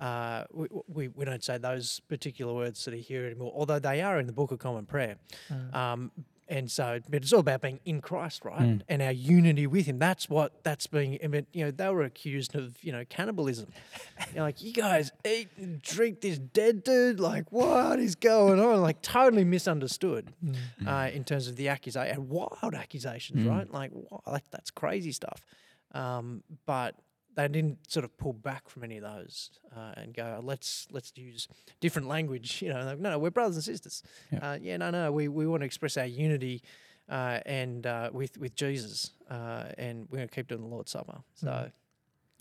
uh, 0.00 0.44
we, 0.52 0.66
we 0.86 1.08
we 1.08 1.24
don't 1.24 1.42
say 1.42 1.56
those 1.58 2.00
particular 2.08 2.52
words 2.54 2.84
that 2.84 2.94
are 2.94 2.98
here 2.98 3.24
anymore, 3.26 3.52
although 3.54 3.78
they 3.78 4.02
are 4.02 4.18
in 4.20 4.26
the 4.26 4.32
Book 4.32 4.50
of 4.52 4.58
Common 4.58 4.84
Prayer. 4.86 5.16
Mm. 5.50 5.74
Um, 5.74 6.10
and 6.48 6.70
so, 6.70 7.00
but 7.08 7.22
it's 7.22 7.32
all 7.32 7.40
about 7.40 7.62
being 7.62 7.80
in 7.84 8.00
Christ, 8.00 8.44
right? 8.44 8.60
Mm. 8.60 8.82
And 8.88 9.02
our 9.02 9.10
unity 9.12 9.66
with 9.66 9.86
Him. 9.86 9.98
That's 9.98 10.28
what 10.30 10.62
that's 10.62 10.86
being. 10.86 11.18
I 11.22 11.26
mean, 11.26 11.46
you 11.52 11.64
know, 11.64 11.70
they 11.70 11.88
were 11.88 12.02
accused 12.02 12.54
of 12.54 12.76
you 12.84 12.92
know 12.92 13.04
cannibalism. 13.08 13.68
You're 14.34 14.44
like, 14.44 14.62
you 14.62 14.72
guys 14.72 15.10
eat 15.26 15.48
and 15.56 15.82
drink 15.82 16.20
this 16.20 16.38
dead 16.38 16.84
dude. 16.84 17.18
Like, 17.20 17.50
what 17.50 17.98
is 17.98 18.14
going 18.14 18.60
on? 18.60 18.80
Like, 18.80 19.02
totally 19.02 19.44
misunderstood 19.44 20.32
uh, 20.86 21.10
in 21.12 21.24
terms 21.24 21.48
of 21.48 21.56
the 21.56 21.68
accusation 21.68 22.28
wild 22.28 22.74
accusations, 22.74 23.44
Mm. 23.44 23.50
right? 23.50 23.70
Like, 23.72 23.90
wow, 23.92 24.22
like 24.26 24.48
that's 24.50 24.70
crazy 24.70 25.12
stuff. 25.12 25.44
Um, 25.92 26.42
but 26.66 26.94
they 27.36 27.46
didn't 27.48 27.78
sort 27.90 28.04
of 28.04 28.16
pull 28.18 28.32
back 28.32 28.68
from 28.68 28.82
any 28.82 28.96
of 28.96 29.02
those 29.04 29.50
uh, 29.76 29.92
and 29.96 30.12
go, 30.14 30.40
let's 30.42 30.88
let's 30.90 31.12
use 31.16 31.46
different 31.80 32.08
language. 32.08 32.60
You 32.62 32.70
know, 32.70 32.84
like, 32.84 32.98
no, 32.98 33.10
no, 33.10 33.18
we're 33.18 33.30
brothers 33.30 33.56
and 33.56 33.64
sisters. 33.64 34.02
Yeah. 34.32 34.38
Uh, 34.50 34.58
yeah, 34.60 34.76
no, 34.78 34.90
no, 34.90 35.12
we, 35.12 35.28
we 35.28 35.46
want 35.46 35.60
to 35.60 35.66
express 35.66 35.96
our 35.96 36.06
unity 36.06 36.62
uh, 37.08 37.38
and 37.46 37.86
uh, 37.86 38.10
with 38.12 38.36
with 38.38 38.54
Jesus, 38.56 39.12
uh, 39.30 39.64
and 39.78 40.08
we're 40.10 40.16
going 40.16 40.28
to 40.28 40.34
keep 40.34 40.48
doing 40.48 40.62
the 40.62 40.66
Lord's 40.68 40.90
Supper. 40.90 41.18
So 41.34 41.46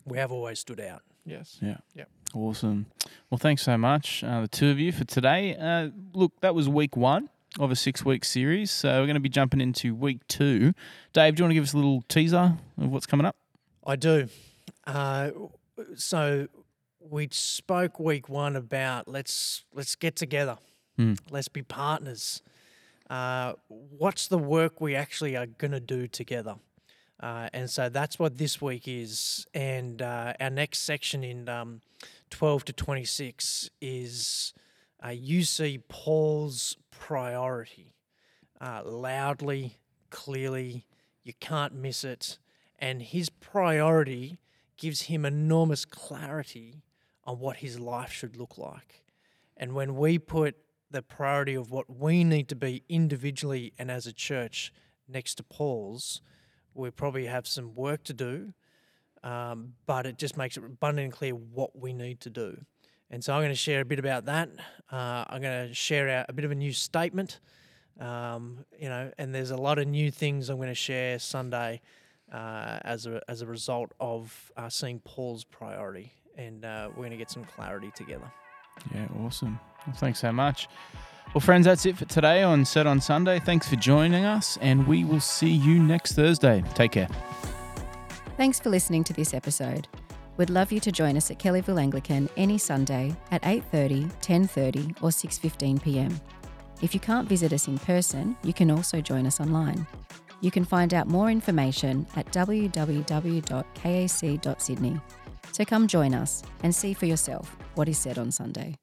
Mm. 0.08 0.12
we 0.12 0.18
have 0.18 0.32
always 0.32 0.60
stood 0.60 0.80
out. 0.80 1.02
Yes. 1.26 1.58
Yeah. 1.62 1.78
Yeah. 1.96 2.06
Awesome. 2.34 2.86
Well, 3.30 3.38
thanks 3.39 3.64
so 3.64 3.78
much, 3.78 4.24
uh, 4.24 4.41
the 4.41 4.48
two 4.48 4.70
of 4.70 4.80
you, 4.80 4.91
for 4.91 5.04
today. 5.04 5.56
Uh, 5.56 5.89
look, 6.14 6.32
that 6.41 6.54
was 6.54 6.70
week 6.70 6.96
one 6.96 7.30
of 7.60 7.72
a 7.72 7.76
six 7.76 8.06
week 8.06 8.24
series. 8.24 8.70
So 8.70 8.89
we're 9.00 9.08
going 9.08 9.16
to 9.16 9.20
be 9.20 9.30
jumping 9.30 9.62
into 9.62 9.96
week 9.96 10.20
two. 10.28 10.74
Dave, 11.14 11.36
do 11.36 11.41
you 11.41 11.43
want 11.46 11.52
to 11.52 11.56
give 11.56 11.64
us 11.64 11.74
a 11.74 11.78
little 11.78 12.04
teaser 12.08 12.58
of 12.78 12.89
what's 12.91 13.06
coming 13.08 13.26
up? 13.26 13.36
I 13.86 13.96
do. 13.96 14.28
Uh, 14.86 15.32
so 15.96 16.48
we 17.00 17.28
spoke 17.32 18.00
week 18.00 18.30
one 18.30 18.56
about 18.56 19.08
let's 19.08 19.64
let's 19.74 19.96
get 19.96 20.16
together, 20.16 20.58
Mm. 20.98 21.18
let's 21.30 21.48
be 21.50 21.62
partners. 21.62 22.42
Uh, 23.10 23.54
what's 23.68 24.28
the 24.28 24.38
work 24.38 24.80
we 24.82 24.96
actually 24.96 25.36
are 25.36 25.46
going 25.46 25.72
to 25.72 25.80
do 25.80 26.08
together? 26.08 26.56
Uh, 27.20 27.50
and 27.54 27.70
so 27.70 27.90
that's 27.90 28.18
what 28.18 28.38
this 28.38 28.62
week 28.62 28.88
is. 28.88 29.46
And 29.54 30.02
uh, 30.02 30.34
our 30.40 30.50
next 30.50 30.80
section 30.80 31.24
in 31.24 31.48
um, 31.50 31.82
12 32.30 32.66
to 32.66 32.74
26 32.74 33.70
is 33.82 34.54
uh, 35.06 35.10
you 35.10 35.44
see 35.44 35.78
Paul's 35.88 36.78
priority 36.92 37.94
uh, 38.60 38.82
loudly, 38.86 39.78
clearly. 40.10 40.86
You 41.24 41.34
can't 41.40 41.74
miss 41.76 42.04
it. 42.04 42.38
And 42.80 43.02
his 43.02 43.30
priority 43.30 44.38
gives 44.78 45.03
him 45.03 45.26
enormous 45.26 45.86
clarity 45.86 46.84
on 47.23 47.39
what 47.39 47.57
his 47.57 47.80
life 47.80 48.11
should 48.11 48.38
look 48.38 48.57
like. 48.57 49.03
And 49.57 49.73
when 49.73 49.95
we 49.95 50.19
put 50.19 50.55
the 50.91 51.01
priority 51.01 51.55
of 51.55 51.71
what 51.71 51.89
we 51.89 52.23
need 52.23 52.47
to 52.49 52.55
be 52.55 52.84
individually 52.88 53.73
and 53.78 53.89
as 53.89 54.05
a 54.05 54.13
church 54.13 54.71
next 55.07 55.36
to 55.36 55.43
Paul's, 55.43 56.21
we 56.73 56.89
probably 56.91 57.26
have 57.26 57.47
some 57.47 57.73
work 57.73 58.03
to 58.03 58.13
do, 58.13 58.53
um, 59.23 59.73
but 59.86 60.05
it 60.05 60.17
just 60.17 60.38
makes 60.38 60.57
it 60.57 60.63
abundantly 60.63 61.11
clear 61.11 61.34
what 61.34 61.78
we 61.78 61.93
need 61.93 62.19
to 62.21 62.30
do. 62.30 62.57
And 63.09 63.23
so 63.23 63.34
I'm 63.34 63.39
going 63.39 63.51
to 63.51 63.55
share 63.55 63.82
a 63.82 63.86
bit 63.86 63.99
about 63.99 64.26
that. 64.26 64.49
Uh, 64.91 65.26
I'm 65.30 65.41
going 65.41 65.67
to 65.69 65.73
share 65.73 66.09
out 66.09 66.26
a 66.28 66.34
bit 66.34 66.43
of 66.43 66.51
a 66.51 66.55
new 66.55 66.73
statement, 66.73 67.39
um, 67.99 68.65
you 68.78 68.89
know, 68.89 69.11
and 69.17 69.34
there's 69.34 69.51
a 69.51 69.57
lot 69.57 69.80
of 69.80 69.88
new 69.88 70.11
things 70.11 70.49
I'm 70.49 70.57
going 70.57 70.67
to 70.69 70.76
share 70.76 71.17
Sunday 71.19 71.82
uh, 72.32 72.80
as 72.84 73.05
a 73.05 73.21
as 73.28 73.41
a 73.41 73.45
result 73.45 73.91
of 73.99 74.51
uh, 74.57 74.69
seeing 74.69 74.99
Paul's 74.99 75.43
priority, 75.43 76.13
and 76.38 76.65
uh, 76.65 76.89
we're 76.91 77.03
going 77.03 77.11
to 77.11 77.17
get 77.17 77.32
some 77.32 77.45
clarity 77.45 77.91
together. 77.95 78.32
Yeah, 78.93 79.07
awesome. 79.23 79.59
Well, 79.86 79.95
thanks 79.95 80.19
so 80.19 80.32
much. 80.32 80.67
Well, 81.34 81.41
friends, 81.41 81.65
that's 81.65 81.86
it 81.86 81.97
for 81.97 82.05
today 82.05 82.43
on 82.43 82.65
Said 82.65 82.88
on 82.88 83.01
Sunday. 83.01 83.39
Thanks 83.39 83.67
for 83.67 83.76
joining 83.76 84.26
us, 84.26 84.57
and 84.61 84.88
we 84.88 85.03
will 85.03 85.19
see 85.19 85.49
you 85.49 85.82
next 85.82 86.13
Thursday. 86.13 86.63
Take 86.73 86.93
care. 86.93 87.09
Thanks 88.38 88.59
for 88.59 88.69
listening 88.69 89.03
to 89.05 89.13
this 89.13 89.34
episode. 89.34 89.88
We'd 90.38 90.49
love 90.49 90.71
you 90.71 90.80
to 90.82 90.91
join 90.91 91.15
us 91.15 91.32
at 91.32 91.39
Kellyville 91.39 91.80
Anglican 91.80 92.30
any 92.36 92.57
Sunday 92.57 93.15
at 93.32 93.41
8:30, 93.43 94.11
10:30 94.21 95.01
or 95.01 95.09
6:15 95.09 95.82
p.m. 95.82 96.19
If 96.82 96.93
you 96.93 96.99
can't 96.99 97.28
visit 97.28 97.53
us 97.53 97.67
in 97.67 97.80
person, 97.80 98.36
you 98.43 98.53
can 98.53 98.69
also 98.69 98.99
join 98.99 99.26
us 99.26 99.39
online. 99.39 99.88
You 100.42 100.52
can 100.52 100.66
find 100.66 100.94
out 100.94 101.08
more 101.08 101.30
information 101.32 102.06
at 102.16 102.28
www.kac.sydney. 102.32 102.82
So 105.52 105.66
come 105.66 105.88
join 105.88 106.14
us 106.14 106.44
and 106.64 106.76
see 106.76 106.94
for 106.94 107.06
yourself 107.06 107.56
what 107.76 107.88
is 107.88 107.98
said 107.98 108.18
on 108.18 108.32
Sunday. 108.32 108.76